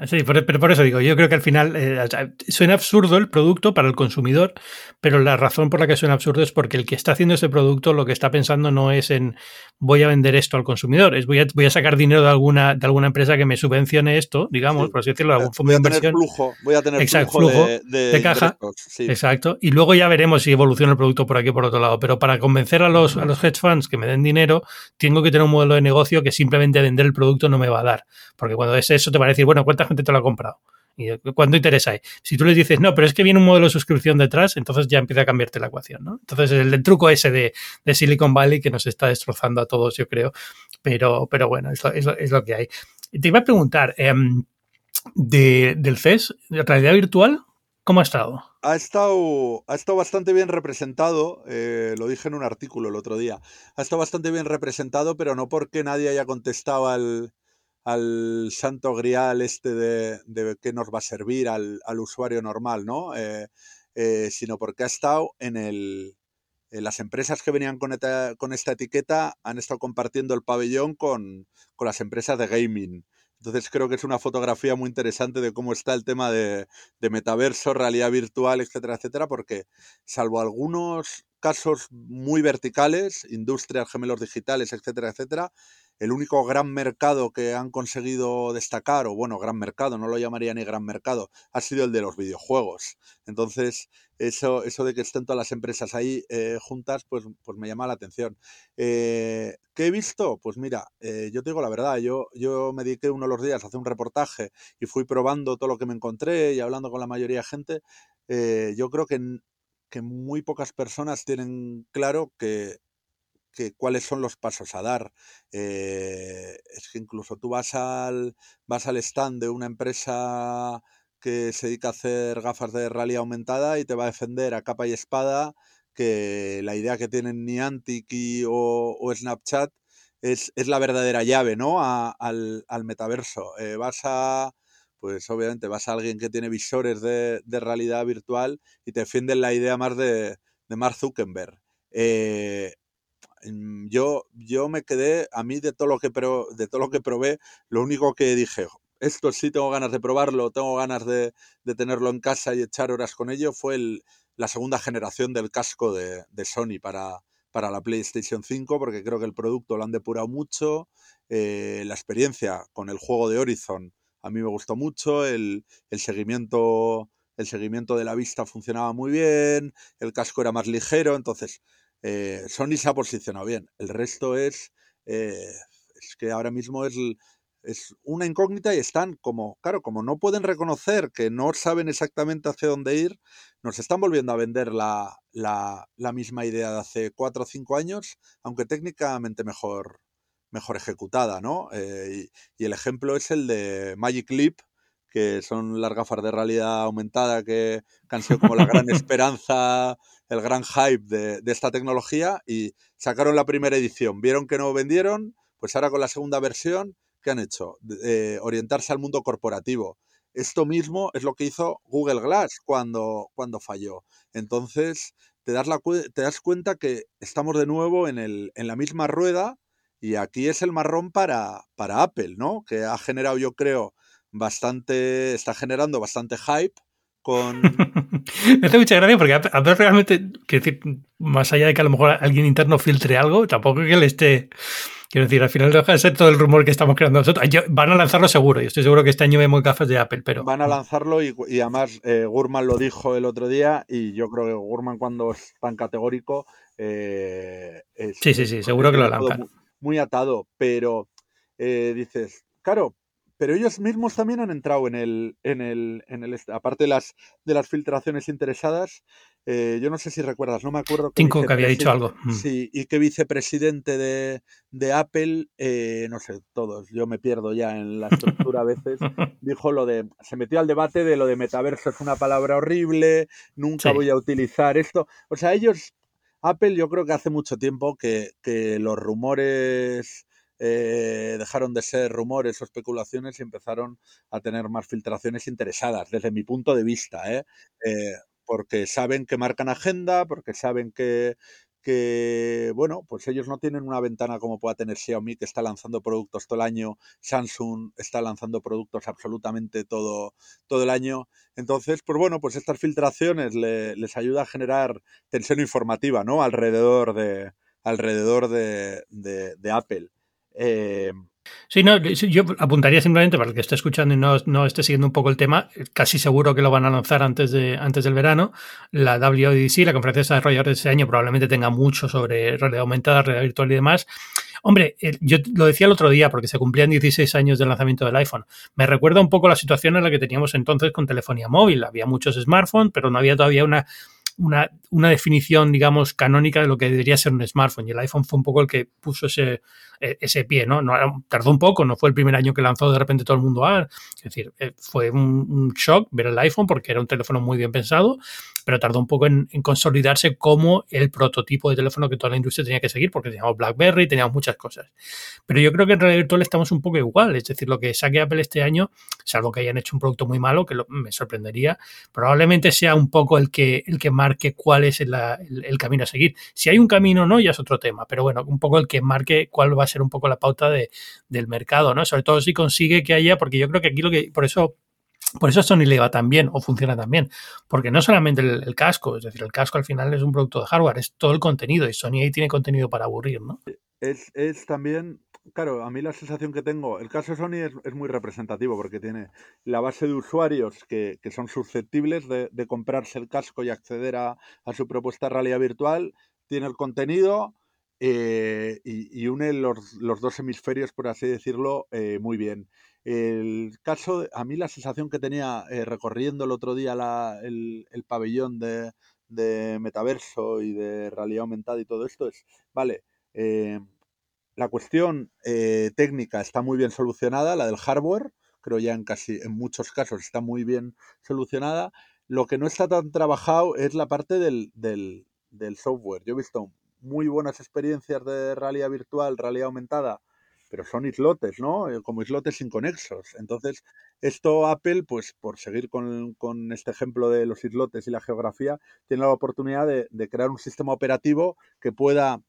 [0.06, 2.08] Sí, por, pero por eso digo, yo creo que al final eh,
[2.48, 4.54] suena absurdo el producto para el consumidor,
[5.02, 7.50] pero la razón por la que suena absurdo es porque el que está haciendo ese
[7.50, 9.36] producto lo que está pensando no es en
[9.78, 12.74] voy a vender esto al consumidor, es voy a, voy a sacar dinero de alguna,
[12.74, 14.90] de alguna empresa que me subvencione esto, digamos, sí.
[14.90, 16.12] por así decirlo, algún fondo de inversión.
[16.12, 18.56] Flujo, voy a tener exacto, flujo, de, de, de, caja.
[18.76, 19.04] sí.
[19.04, 19.58] Exacto.
[19.60, 21.98] Y luego ya veremos si evoluciona el producto por aquí o por otro lado.
[21.98, 24.62] Pero para convencer a los, a los hedge funds que me den dinero,
[24.96, 27.80] tengo que tener un modelo de negocio que simplemente vender el producto no me va
[27.80, 28.04] a dar.
[28.36, 30.58] Porque cuando es eso te va a decir, bueno, ¿cuánta gente te lo ha comprado?
[30.96, 32.00] ¿Y cuánto interés hay?
[32.22, 34.88] Si tú les dices, no, pero es que viene un modelo de suscripción detrás, entonces
[34.88, 36.18] ya empieza a cambiarte la ecuación, ¿no?
[36.20, 37.52] Entonces el, el truco ese de,
[37.94, 40.32] Silicon Valley que nos está destrozando a todos, yo creo.
[40.80, 42.68] Pero, pero bueno, es lo, es lo, que hay.
[43.20, 43.94] Te iba a preguntar,
[45.14, 47.42] de, del CES, de realidad virtual,
[47.86, 48.42] ¿Cómo ha estado?
[48.62, 53.16] Ha estado, ha estado bastante bien representado, eh, lo dije en un artículo el otro
[53.16, 53.40] día,
[53.76, 57.32] ha estado bastante bien representado, pero no porque nadie haya contestado al,
[57.86, 62.84] al santo grial este de, de qué nos va a servir al, al usuario normal,
[62.84, 63.14] ¿no?
[63.14, 63.46] Eh,
[63.94, 66.16] eh, sino porque ha estado en el...
[66.70, 71.46] las empresas que venían con esta, con esta, etiqueta han estado compartiendo el pabellón con,
[71.76, 73.04] con las empresas de gaming.
[73.38, 76.66] Entonces creo que es una fotografía muy interesante de cómo está el tema de,
[76.98, 79.66] de, metaverso, realidad virtual, etcétera, etcétera, porque
[80.04, 85.52] salvo algunos casos muy verticales, industrias, gemelos digitales, etcétera, etcétera,
[85.98, 90.54] el único gran mercado que han conseguido destacar, o bueno, gran mercado, no lo llamaría
[90.54, 92.98] ni gran mercado, ha sido el de los videojuegos.
[93.26, 97.68] Entonces, eso, eso de que estén todas las empresas ahí eh, juntas, pues, pues me
[97.68, 98.36] llama la atención.
[98.76, 100.38] Eh, ¿Qué he visto?
[100.38, 103.42] Pues mira, eh, yo te digo la verdad, yo, yo me dediqué uno de los
[103.42, 106.90] días a hacer un reportaje y fui probando todo lo que me encontré y hablando
[106.90, 107.80] con la mayoría de gente.
[108.76, 109.18] Yo creo que,
[109.90, 112.76] que muy pocas personas tienen claro que
[113.56, 115.12] que, cuáles son los pasos a dar.
[115.52, 120.82] Eh, es que incluso tú vas al, vas al stand de una empresa
[121.20, 124.62] que se dedica a hacer gafas de realidad aumentada y te va a defender a
[124.62, 125.54] capa y espada
[125.94, 128.06] que la idea que tienen Niantic
[128.48, 129.72] o, Snapchat
[130.22, 131.82] es, es, la verdadera llave ¿no?
[131.82, 133.58] Al, al, metaverso.
[133.58, 134.52] Eh, vas a,
[135.00, 139.40] pues obviamente vas a alguien que tiene visores de, de realidad virtual y te defienden
[139.40, 140.36] la idea más de,
[140.68, 141.60] de Mark Zuckerberg.
[141.90, 142.74] Eh,
[143.88, 147.00] yo, yo me quedé, a mí de todo lo que pro, de todo lo que
[147.00, 148.66] probé, lo único que dije,
[149.00, 151.32] esto sí tengo ganas de probarlo, tengo ganas de,
[151.64, 154.02] de tenerlo en casa y echar horas con ello, fue el,
[154.36, 159.18] la segunda generación del casco de, de Sony para, para, la PlayStation 5, porque creo
[159.18, 160.88] que el producto lo han depurado mucho,
[161.28, 163.92] eh, la experiencia con el juego de Horizon
[164.26, 169.12] a mí me gustó mucho, el, el seguimiento el seguimiento de la vista funcionaba muy
[169.12, 171.62] bien, el casco era más ligero, entonces
[172.02, 173.68] eh, Sony se ha posicionado bien.
[173.78, 174.72] El resto es,
[175.06, 175.52] eh,
[176.00, 176.94] es que ahora mismo es,
[177.62, 182.48] es, una incógnita y están como, claro, como no pueden reconocer que no saben exactamente
[182.48, 183.18] hacia dónde ir,
[183.62, 187.76] nos están volviendo a vender la, la, la misma idea de hace cuatro o cinco
[187.76, 190.00] años, aunque técnicamente mejor,
[190.50, 191.68] mejor ejecutada, ¿no?
[191.72, 192.28] Eh,
[192.58, 194.60] y, y, el ejemplo es el de Magic Leap,
[195.10, 199.96] que son las gafas de realidad aumentada que, que han sido como la gran esperanza
[200.28, 204.20] el gran hype de, de, esta tecnología y sacaron la primera edición.
[204.20, 207.76] Vieron que no vendieron, pues ahora con la segunda versión, ¿qué han hecho?
[208.04, 209.98] Eh, orientarse al mundo corporativo.
[210.34, 214.04] Esto mismo es lo que hizo Google Glass cuando, cuando falló.
[214.32, 215.14] Entonces,
[215.44, 215.80] te das, la,
[216.12, 219.58] te das cuenta que estamos de nuevo en, el, en la misma rueda
[220.00, 222.64] y aquí es el marrón para, para Apple, ¿no?
[222.66, 223.94] Que ha generado, yo creo,
[224.38, 226.74] bastante, está generando bastante hype
[227.22, 227.60] con...
[228.60, 230.80] Me hace mucha gracia porque a ver realmente, quiero decir,
[231.18, 234.48] más allá de que a lo mejor alguien interno filtre algo, tampoco que le esté...
[235.08, 237.48] Quiero decir, al final deja de ser todo el rumor que estamos creando nosotros.
[237.48, 240.22] Yo, van a lanzarlo seguro, y estoy seguro que este año vemos gafas de Apple,
[240.22, 240.44] pero...
[240.44, 244.28] Van a lanzarlo y, y además eh, Gurman lo dijo el otro día y yo
[244.28, 246.46] creo que Gurman cuando es tan categórico...
[246.78, 249.40] Eh, es, sí, sí, sí, seguro que lo lanzan.
[249.40, 249.48] Muy,
[249.80, 251.08] muy atado, pero
[251.58, 252.94] eh, dices, claro,
[253.36, 257.14] pero ellos mismos también han entrado en el, en el, en el aparte de las,
[257.44, 259.02] de las filtraciones interesadas,
[259.44, 261.12] eh, yo no sé si recuerdas, no me acuerdo.
[261.14, 262.14] Cinco que había dicho algo.
[262.24, 262.32] Mm.
[262.32, 267.76] Sí, y que vicepresidente de, de Apple, eh, no sé, todos, yo me pierdo ya
[267.76, 268.98] en la estructura a veces,
[269.40, 273.28] dijo lo de, se metió al debate de lo de metaverso es una palabra horrible,
[273.54, 273.94] nunca sí.
[273.94, 275.06] voy a utilizar esto.
[275.28, 275.94] O sea, ellos,
[276.42, 280.26] Apple yo creo que hace mucho tiempo que, que los rumores
[280.58, 283.98] eh, dejaron de ser rumores o especulaciones y empezaron
[284.30, 287.44] a tener más filtraciones interesadas, desde mi punto de vista, ¿eh?
[287.84, 288.14] Eh,
[288.44, 291.36] porque saben que marcan agenda, porque saben que,
[291.82, 296.00] que, bueno, pues ellos no tienen una ventana como pueda tener Xiaomi, que está lanzando
[296.02, 300.34] productos todo el año, Samsung está lanzando productos absolutamente todo,
[300.66, 301.28] todo el año.
[301.54, 306.42] Entonces, pues bueno, pues estas filtraciones le, les ayuda a generar tensión informativa, ¿no?
[306.42, 307.52] Alrededor de,
[307.84, 310.10] alrededor de, de, de Apple.
[310.58, 311.12] Eh,
[311.68, 315.06] Sí, no, yo apuntaría simplemente para el que esté escuchando y no, no, esté siguiendo
[315.06, 318.14] un poco el tema, casi seguro que lo van a lanzar antes, de, antes del
[318.14, 318.52] verano.
[318.92, 323.22] La WDC, la conferencia de desarrolladores de ese año, probablemente tenga mucho sobre realidad aumentada,
[323.22, 324.06] realidad virtual y demás.
[324.62, 328.16] Hombre, yo lo decía el otro día porque se cumplían 16 años del lanzamiento del
[328.16, 328.44] iPhone.
[328.74, 331.84] Me recuerda un poco la situación en la que teníamos entonces con telefonía móvil.
[331.84, 333.86] Había muchos smartphones, pero no había todavía una
[334.38, 337.88] una, una, definición, digamos, canónica de lo que debería ser un smartphone.
[337.88, 339.62] Y el iPhone fue un poco el que puso ese,
[340.00, 340.82] ese pie, ¿no?
[340.82, 343.42] no tardó un poco, no fue el primer año que lanzó de repente todo el
[343.42, 343.88] mundo a.
[344.16, 347.72] Es decir, eh, fue un, shock ver el iPhone porque era un teléfono muy bien
[347.72, 348.18] pensado,
[348.64, 352.64] pero tardó un poco en, consolidarse como el prototipo de teléfono que toda la industria
[352.64, 354.90] tenía que seguir, porque teníamos BlackBerry, teníamos muchas cosas.
[355.46, 357.94] Pero yo creo que en realidad virtual estamos un poco igual, es decir, lo que
[357.94, 358.90] saque Apple este año,
[359.24, 361.78] salvo que hayan hecho un producto muy malo, que me sorprendería,
[362.12, 366.06] probablemente sea un poco el que, el que marque cuál es el, el, camino a
[366.06, 366.34] seguir.
[366.54, 368.86] Si hay un camino o no, ya es otro tema, pero bueno, un poco el
[368.86, 370.90] que marque cuál va a ser un poco la pauta de,
[371.28, 372.04] del mercado, ¿no?
[372.04, 374.76] Sobre todo si consigue que haya, porque yo creo que aquí lo que, por eso
[375.40, 377.30] por eso Sony le va tan bien o funciona tan bien,
[377.68, 380.66] porque no solamente el, casco, es decir, el casco al final es un producto de
[380.66, 383.60] hardware, es todo el contenido y Sony ahí tiene contenido para aburrir, ¿no?
[384.00, 385.20] Es, es también,
[385.52, 389.00] claro, a mí la sensación que tengo, el caso Sony es, es muy representativo porque
[389.00, 389.28] tiene
[389.64, 394.38] la base de usuarios que, que son susceptibles de, comprarse el casco y acceder a,
[394.64, 396.14] a su propuesta realidad virtual,
[396.46, 397.54] tiene el contenido,
[397.98, 402.68] eh, y, une los, los, dos hemisferios, por así decirlo, eh, muy bien.
[403.04, 407.86] El caso, a mí la sensación que tenía eh, recorriendo el otro día la, el,
[407.92, 408.92] el, pabellón de,
[409.28, 413.04] de, metaverso y de realidad aumentada y todo esto es, vale,
[414.56, 415.30] la cuestión
[415.94, 420.22] técnica está muy bien solucionada, la del hardware, creo ya en casi, en muchos casos
[420.22, 421.92] está muy bien solucionada.
[422.28, 426.22] Lo que no está tan trabajado es la parte del, del, del software.
[426.24, 430.20] Yo he visto muy buenas experiencias de realidad virtual, realidad aumentada,
[430.70, 431.88] pero son islotes, ¿no?
[431.90, 433.34] Eh, como islotes inconexos.
[433.38, 433.84] Entonces,
[434.20, 438.78] esto Apple, pues por seguir con, con este ejemplo de los islotes y la geografía,
[439.08, 442.40] tiene la oportunidad de, de crear un sistema operativo que pueda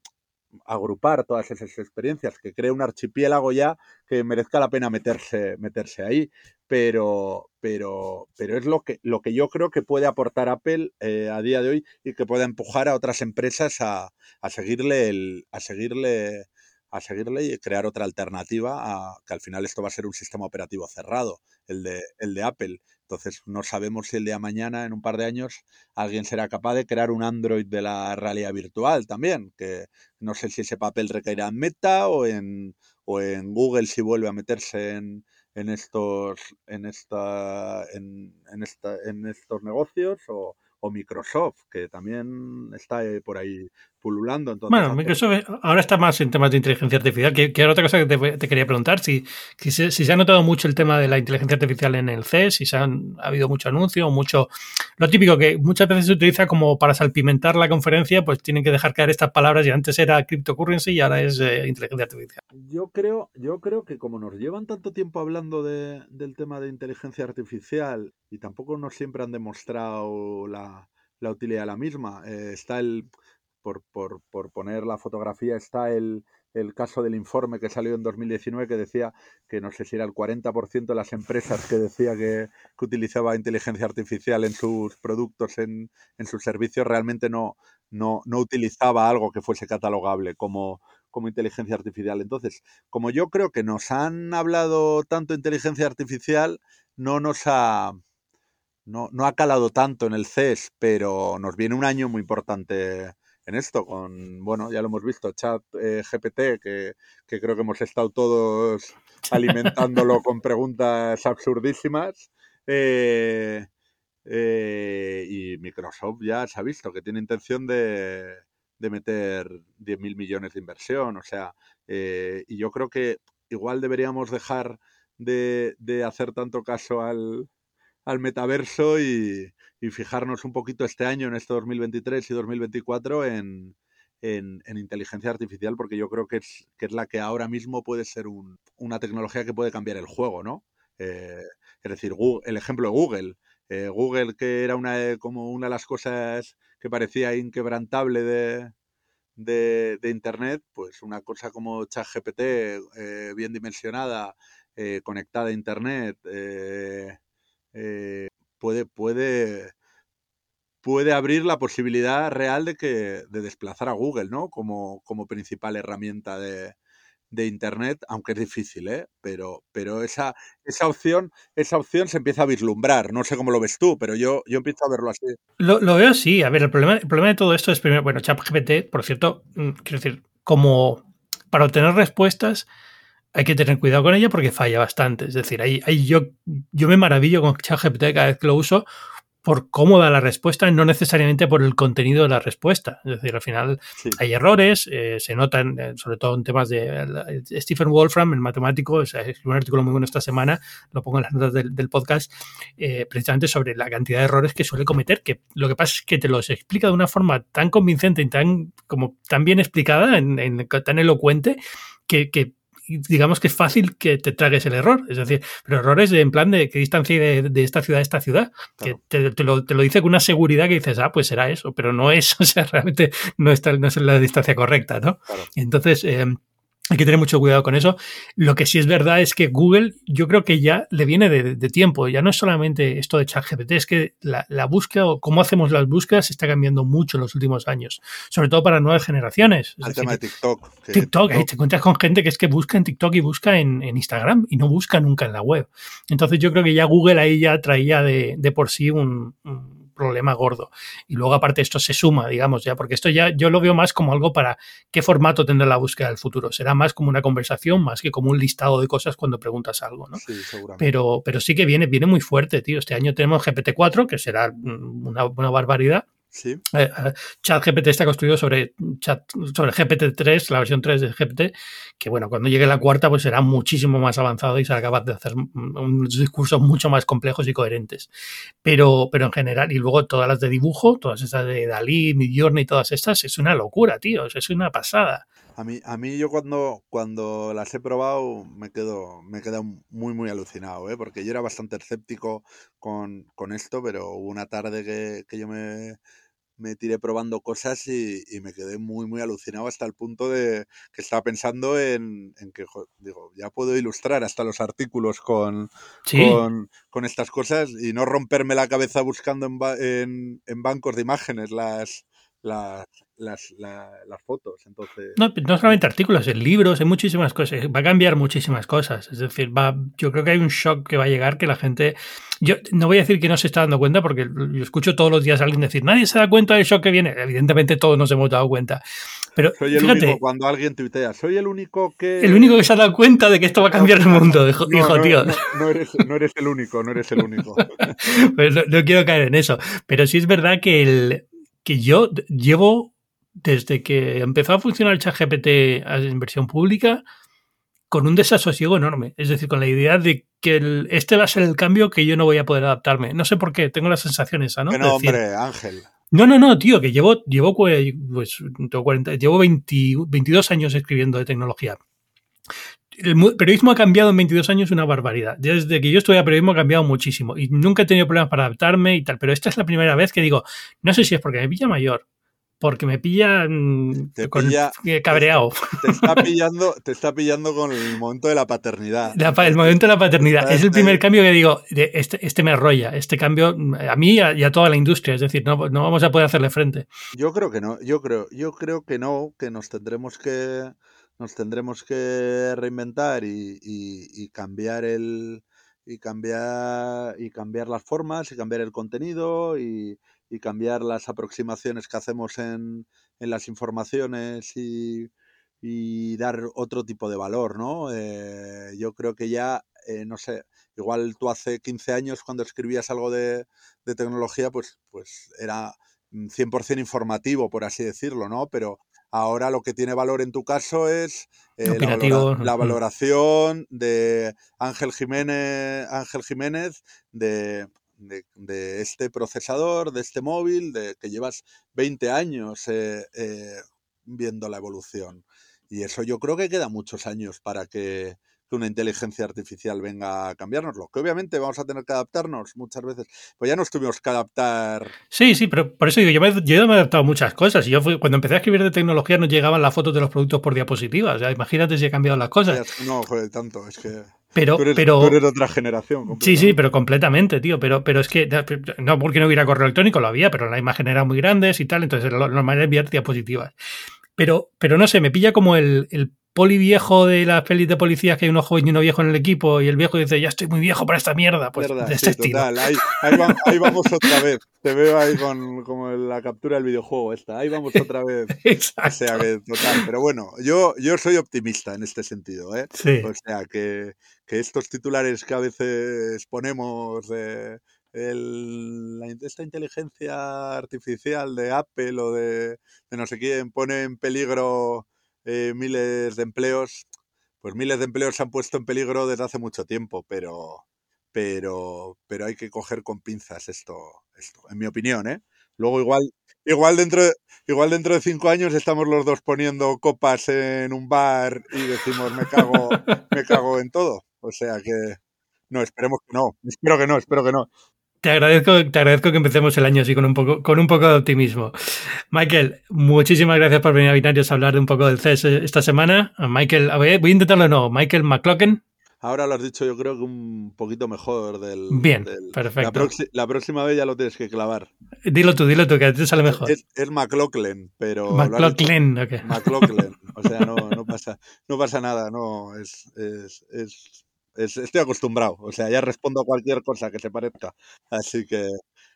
[0.65, 6.03] agrupar todas esas experiencias, que cree un archipiélago ya que merezca la pena meterse, meterse
[6.03, 6.29] ahí.
[6.67, 11.29] Pero, pero, pero es lo que, lo que yo creo que puede aportar Apple eh,
[11.29, 14.09] a día de hoy y que pueda empujar a otras empresas a,
[14.41, 16.45] a seguirle el, a seguirle
[16.91, 20.13] a seguirle y crear otra alternativa a que al final esto va a ser un
[20.13, 22.79] sistema operativo cerrado, el de, el de Apple.
[23.09, 25.63] Entonces no sabemos si el día mañana, en un par de años,
[25.95, 29.85] alguien será capaz de crear un Android de la realidad virtual también, que
[30.19, 34.27] no sé si ese papel recaerá en Meta o en, o en Google si vuelve
[34.27, 35.23] a meterse en,
[35.55, 42.71] en estos en esta en, en, esta, en estos negocios o, o Microsoft, que también
[42.75, 43.67] está eh, por ahí
[43.99, 44.55] pululando.
[44.69, 48.37] bueno, Microsoft ahora está más en temas de inteligencia artificial, que, que otra cosa que
[48.37, 49.25] te, quería preguntar, si,
[49.57, 52.65] si, se, ha notado mucho el tema de la inteligencia artificial en el CES, si
[52.65, 54.47] se han, ha habido mucho anuncio, mucho...
[54.97, 58.71] Lo típico que muchas veces se utiliza como para salpimentar la conferencia, pues tienen que
[58.71, 62.43] dejar caer estas palabras y antes era cryptocurrency y ahora es eh, inteligencia artificial.
[62.69, 66.69] Yo creo, yo creo que como nos llevan tanto tiempo hablando de, del tema de
[66.69, 72.51] inteligencia artificial y tampoco nos siempre han demostrado la, la utilidad de la misma, eh,
[72.53, 73.09] está el
[73.61, 78.03] por, por, por poner la fotografía, está el, el caso del informe que salió en
[78.03, 79.13] 2019 que decía
[79.47, 83.35] que no sé si era el 40% de las empresas que decía que, que, utilizaba
[83.35, 87.57] inteligencia artificial en sus productos, en, en sus servicios, realmente no,
[87.89, 92.21] no, no, utilizaba algo que fuese catalogable como, como inteligencia artificial.
[92.21, 96.59] Entonces, como yo creo que nos han hablado tanto de inteligencia artificial,
[96.95, 97.91] no nos ha...
[98.87, 103.11] No, no ha calado tanto en el CES, pero nos viene un año muy importante
[103.45, 106.93] en esto, con, bueno, ya lo hemos visto, chat eh, GPT, que,
[107.27, 108.93] que, creo que hemos estado todos
[109.31, 112.31] alimentándolo con preguntas absurdísimas.
[112.65, 113.67] Eh,
[114.23, 118.35] eh, y Microsoft ya se ha visto que tiene intención de,
[118.79, 119.47] de meter
[119.79, 121.53] 10.000 millones de inversión, o sea,
[121.87, 123.17] eh, y yo creo que
[123.49, 124.79] igual deberíamos dejar
[125.17, 127.49] de, de hacer tanto caso al,
[128.07, 129.53] al metaverso y,
[129.91, 133.75] fijarnos un poquito este año, en este 2023 y 2024, en,
[134.21, 137.83] en, en, inteligencia artificial, porque yo creo que es, que es la que ahora mismo
[137.83, 140.63] puede ser un, una tecnología que puede cambiar el juego, ¿no?
[140.99, 141.43] Eh,
[141.83, 143.35] es decir, Google, el ejemplo de Google.
[143.69, 148.71] Eh, Google, que era una, como una de las cosas que parecía inquebrantable de,
[149.35, 154.35] de, Internet, pues una cosa como ChatGPT, eh, bien dimensionada,
[154.77, 157.17] eh, conectada a Internet, eh,
[157.77, 159.71] eh, puede, puede,
[160.81, 164.49] puede abrir la posibilidad real de que de desplazar a Google, ¿no?
[164.49, 166.73] Como, como principal herramienta de,
[167.29, 169.05] de Internet, aunque es difícil, ¿eh?
[169.21, 170.33] Pero, pero esa,
[170.65, 173.13] esa opción, esa opción se empieza a vislumbrar.
[173.13, 175.27] No sé cómo lo ves tú, pero yo, yo empiezo a verlo así.
[175.57, 176.41] Lo, lo veo así.
[176.41, 179.43] A ver, el problema, el problema de todo esto es primero, bueno, ChatGPT, por cierto,
[179.55, 181.03] mm, quiero decir, como
[181.51, 182.67] para obtener respuestas
[183.37, 185.25] hay que tener cuidado con ella porque falla bastante.
[185.25, 186.29] Es decir, ahí, ahí yo,
[186.71, 188.83] yo me maravillo con ChatGPT cada vez que lo uso
[189.43, 192.99] por cómo da la respuesta, no necesariamente por el contenido de la respuesta.
[193.05, 193.79] Es decir, al final
[194.17, 199.03] hay errores, eh, se notan, eh, sobre todo en temas de Stephen Wolfram, el matemático,
[199.03, 199.13] es,
[199.45, 200.59] un artículo muy bueno esta semana,
[200.91, 202.33] lo pongo en las notas del, podcast,
[202.75, 206.01] eh, precisamente sobre la cantidad de errores que suele cometer, que lo que pasa es
[206.01, 210.17] que te los explica de una forma tan convincente y tan, como, tan bien explicada,
[210.17, 211.57] en, tan elocuente,
[212.07, 212.56] que, que
[212.87, 215.03] digamos que es fácil que te tragues el error.
[215.09, 218.01] Es decir, pero errores de, en plan de qué distancia de, de, esta ciudad a
[218.01, 218.51] esta ciudad.
[218.77, 221.73] Que te, lo, te, lo, dice con una seguridad que dices, ah, pues será eso,
[221.73, 225.19] pero no es, o sea, realmente no, está, no es la distancia correcta, ¿no?
[225.55, 226.25] Entonces, eh,
[226.89, 227.97] hay que tener mucho cuidado con eso.
[228.35, 231.69] Lo que sí es verdad es que Google, yo creo que ya le viene de,
[231.69, 232.07] tiempo.
[232.07, 235.87] Ya no es solamente esto de ChatGPT, es que la, búsqueda o cómo hacemos las
[235.87, 239.75] búsquedas está cambiando mucho en los últimos años, sobre todo para nuevas generaciones.
[239.85, 240.69] El tema de TikTok.
[240.85, 244.45] TikTok, te encuentras con gente que es que busca en TikTok y busca en, Instagram
[244.49, 245.67] y no busca nunca en la web.
[246.09, 249.35] Entonces yo creo que ya Google ahí ya traía de, por sí un
[249.97, 250.71] problema gordo.
[251.07, 253.91] Y luego aparte esto se suma, digamos, ya, porque esto ya yo lo veo más
[253.91, 254.57] como algo para
[254.91, 256.51] qué formato tendrá la búsqueda del futuro.
[256.53, 260.07] Será más como una conversación, más que como un listado de cosas cuando preguntas algo,
[260.07, 260.17] ¿no?
[260.17, 260.85] Sí, seguramente.
[260.85, 262.79] Pero, pero sí que viene, viene muy fuerte, tío.
[262.79, 266.05] Este año tenemos GPT-4, que será una, una barbaridad.
[266.29, 266.51] Sí.
[266.73, 269.23] Eh, eh, ChatGPT está construido sobre, chat,
[269.55, 271.53] sobre GPT-3, la versión 3 de GPT,
[271.97, 275.13] que bueno, cuando llegue la cuarta pues será muchísimo más avanzado y será capaz de
[275.13, 278.09] hacer unos discursos mucho más complejos y coherentes.
[278.61, 282.63] Pero, pero en general, y luego todas las de dibujo, todas estas de Dalí, Midjourney
[282.63, 285.27] y todas estas, es una locura, tío, es una pasada.
[285.57, 290.13] A mí, a mí yo cuando, cuando las he probado me quedo, me quedo muy,
[290.13, 290.97] muy alucinado, ¿eh?
[290.97, 292.43] porque yo era bastante escéptico
[292.77, 295.95] con, con esto, pero hubo una tarde que, que yo me,
[296.57, 301.01] me tiré probando cosas y, me quedé muy, muy alucinado hasta el punto de que
[301.01, 302.65] estaba pensando en, que,
[302.99, 305.71] digo, ya puedo ilustrar hasta los artículos con,
[306.91, 311.49] con, estas cosas y no romperme la cabeza buscando en, en, en bancos de imágenes
[311.49, 312.05] las,
[312.47, 312.87] las,
[313.17, 313.53] las,
[314.07, 314.63] las fotos.
[314.65, 315.13] Entonces...
[315.17, 317.67] No, no solamente artículos, en libros, en muchísimas cosas.
[317.67, 319.09] Va a cambiar muchísimas cosas.
[319.11, 321.55] Es decir, va, yo creo que hay un shock que va a llegar que la
[321.55, 321.95] gente.
[322.39, 325.11] Yo no voy a decir que no se está dando cuenta, porque yo escucho todos
[325.11, 327.13] los días a alguien decir, nadie se da cuenta del shock que viene.
[327.17, 328.81] Evidentemente todos nos hemos dado cuenta.
[329.35, 332.21] Pero soy el único, cuando alguien tuitea, soy el único que.
[332.21, 334.43] El único que se ha dado cuenta de que esto va a cambiar el mundo,
[334.47, 335.25] dijo, tío.
[335.59, 337.55] No, eres, no, eres, el único, no eres el único.
[338.35, 339.59] pues no quiero caer en eso.
[339.85, 341.26] Pero sí es verdad que el,
[341.67, 342.95] que yo llevo
[343.33, 345.47] desde que empezó a funcionar el ChatGPT
[345.85, 347.03] en versión pública
[347.89, 349.13] con un desasosiego enorme.
[349.17, 352.15] Es decir, con la idea de que este va a ser el cambio que yo
[352.15, 353.13] no voy a poder adaptarme.
[353.13, 354.71] No sé por qué, tengo la sensación esa, ¿no?
[354.77, 355.83] no, hombre, Ángel.
[356.09, 358.37] No, no, no, tío, que llevo, llevo, pues,
[358.69, 361.77] tengo 40, llevo 22 años escribiendo de tecnología.
[362.97, 365.37] El periodismo ha cambiado en 22 años una barbaridad.
[365.37, 368.95] Desde que yo estudié periodismo ha cambiado muchísimo y nunca he tenido problemas para adaptarme
[368.95, 370.43] y tal, pero esta es la primera vez que digo,
[370.81, 372.07] no sé si es porque me pilla mayor,
[372.59, 373.45] porque me pilla,
[374.29, 374.51] con,
[375.03, 375.51] cabreado.
[375.81, 379.13] Te, está pillando, te está pillando con el momento de la paternidad.
[379.15, 380.51] el momento de la paternidad.
[380.51, 384.19] Es el primer cambio que digo, este, este me arrolla, este cambio a mí y
[384.19, 386.87] a, toda la industria, es decir, no, no vamos a poder hacerle frente.
[387.15, 390.71] Yo creo que no, yo creo, yo creo que no, que nos tendremos que
[391.19, 395.43] nos tendremos que reinventar y, cambiar el
[395.85, 399.99] y cambiar y cambiar las formas y cambiar el contenido y,
[400.41, 402.85] cambiar las aproximaciones que hacemos en,
[403.19, 405.09] las informaciones y,
[406.17, 407.93] dar otro tipo de valor, ¿no?
[407.93, 410.43] Eh, yo creo que ya, eh, no sé,
[410.75, 413.45] igual tú hace 15 años cuando escribías algo de,
[413.85, 415.73] de tecnología, pues, pues era
[416.11, 418.47] 100% informativo, por así decirlo, ¿no?
[418.47, 418.79] Pero
[419.11, 425.87] Ahora lo que tiene valor en tu caso es eh, la, valoración de Ángel Jiménez,
[425.89, 427.67] Ángel Jiménez de,
[428.81, 431.43] este procesador, de este móvil, de que llevas
[431.73, 433.61] 20 años eh, eh,
[434.03, 435.25] viendo la evolución.
[435.69, 438.17] Y eso yo creo que queda muchos años para que,
[438.49, 440.89] que una inteligencia artificial venga a cambiarnoslo.
[440.93, 443.07] Que obviamente vamos a tener que adaptarnos muchas veces.
[443.37, 444.89] Pues ya nos tuvimos que adaptar.
[445.09, 447.67] Sí, sí, pero por eso digo, yo me, yo me he adaptado a muchas cosas.
[447.67, 450.09] Y yo fui, cuando empecé a escribir de tecnología no llegaban las fotos de los
[450.09, 451.21] productos por diapositivas.
[451.31, 452.67] imagínate si he cambiado las cosas.
[452.85, 454.03] No, joder, tanto, es que.
[454.33, 456.17] Pero, tú eres, pero, tú eres de otra generación.
[456.21, 457.59] Sí, sí, pero completamente, tío.
[457.59, 458.29] Pero, pero es que
[458.77, 461.65] no porque no hubiera correo electrónico, lo había, pero la imagen era muy grandes y
[461.65, 463.53] tal, entonces lo normal era enviar diapositivas.
[464.15, 467.77] Pero, pero no sé, me pilla como el, el poli viejo de las pelis de
[467.77, 470.21] policías que hay uno joven y uno viejo en el equipo y el viejo dice,
[470.21, 471.51] ya estoy muy viejo para esta mierda.
[471.51, 472.39] Pues de este estilo.
[472.39, 474.37] Ahí, vamos otra vez.
[474.61, 477.39] Te veo ahí con como la captura del videojuego esta.
[477.39, 478.27] Ahí vamos otra vez.
[478.43, 478.87] Exacto.
[478.87, 479.81] O sea que, total.
[479.87, 482.55] Pero bueno, yo, yo soy optimista en este sentido.
[482.55, 482.67] ¿eh?
[482.71, 483.01] Sí.
[483.03, 483.93] O sea que,
[484.27, 487.57] que estos titulares que a veces ponemos de
[487.93, 492.59] el, esta inteligencia artificial de Apple o de,
[492.91, 494.87] no sé quién pone en peligro
[495.27, 496.87] eh, miles de empleos,
[497.41, 500.65] pues miles de empleos se han puesto en peligro desde hace mucho tiempo, pero,
[501.11, 503.75] pero, pero hay que coger con pinzas esto,
[504.17, 505.21] esto, en mi opinión, ¿eh?
[505.57, 506.01] Luego igual,
[506.45, 507.13] igual dentro, de,
[507.47, 512.13] igual dentro de cinco años estamos los dos poniendo copas en un bar y decimos
[512.13, 512.69] me cago,
[513.11, 514.03] me cago en todo.
[514.21, 514.71] O sea que
[515.49, 516.37] no, esperemos que no.
[516.43, 517.49] Espero que no, espero que no.
[518.01, 520.87] Te agradezco, te agradezco que empecemos el año así con un poco, con un poco
[520.87, 521.51] de optimismo.
[522.11, 525.61] Michael, muchísimas gracias por venir a Binarios a hablar de un poco del CES esta
[525.61, 526.13] semana.
[526.17, 527.69] Michael, voy a intentarlo de nuevo.
[527.71, 528.63] Michael McClocken.
[528.99, 531.69] Ahora lo has dicho, yo creo que un poquito mejor del.
[531.71, 532.71] Bien, perfecto.
[533.11, 534.69] La, próxima vez ya lo tienes que clavar.
[535.03, 536.49] Dilo tú, dilo tú, que a ti te sale mejor.
[536.49, 538.11] Es, es McLaughlin, pero.
[538.13, 539.23] McLaughlin, ok.
[539.25, 539.95] McLaughlin.
[540.15, 542.55] O sea, no, no, pasa, no pasa nada, no.
[542.55, 544.06] Es, es, es
[544.37, 547.53] estoy acostumbrado, o sea, ya respondo a cualquier cosa que se parezca.
[547.89, 548.47] Así que,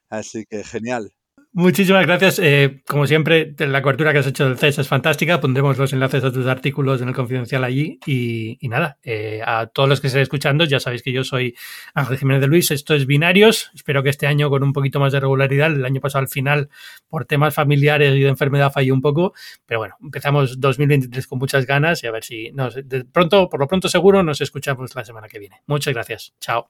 [0.09, 1.11] así que genial.
[1.53, 2.39] Muchísimas gracias.
[2.39, 5.41] Eh, como siempre, la cobertura que has hecho del CES es fantástica.
[5.41, 7.99] Pondremos los enlaces a tus artículos en el confidencial allí.
[8.05, 11.53] Y, nada, eh, a todos los que estén escuchando, ya sabéis que yo soy
[11.93, 12.71] Ángel Jiménez de Luis.
[12.71, 13.69] Esto es Binarios.
[13.75, 15.73] Espero que este año con un poquito más de regularidad.
[15.73, 16.69] El año pasado al final,
[17.09, 19.33] por temas familiares y de enfermedad, falló un poco.
[19.65, 23.59] Pero bueno, empezamos 2023 con muchas ganas y a ver si nos, de pronto, por
[23.59, 25.57] lo pronto seguro, nos escuchamos la semana que viene.
[25.67, 26.33] Muchas gracias.
[26.39, 26.69] Chao.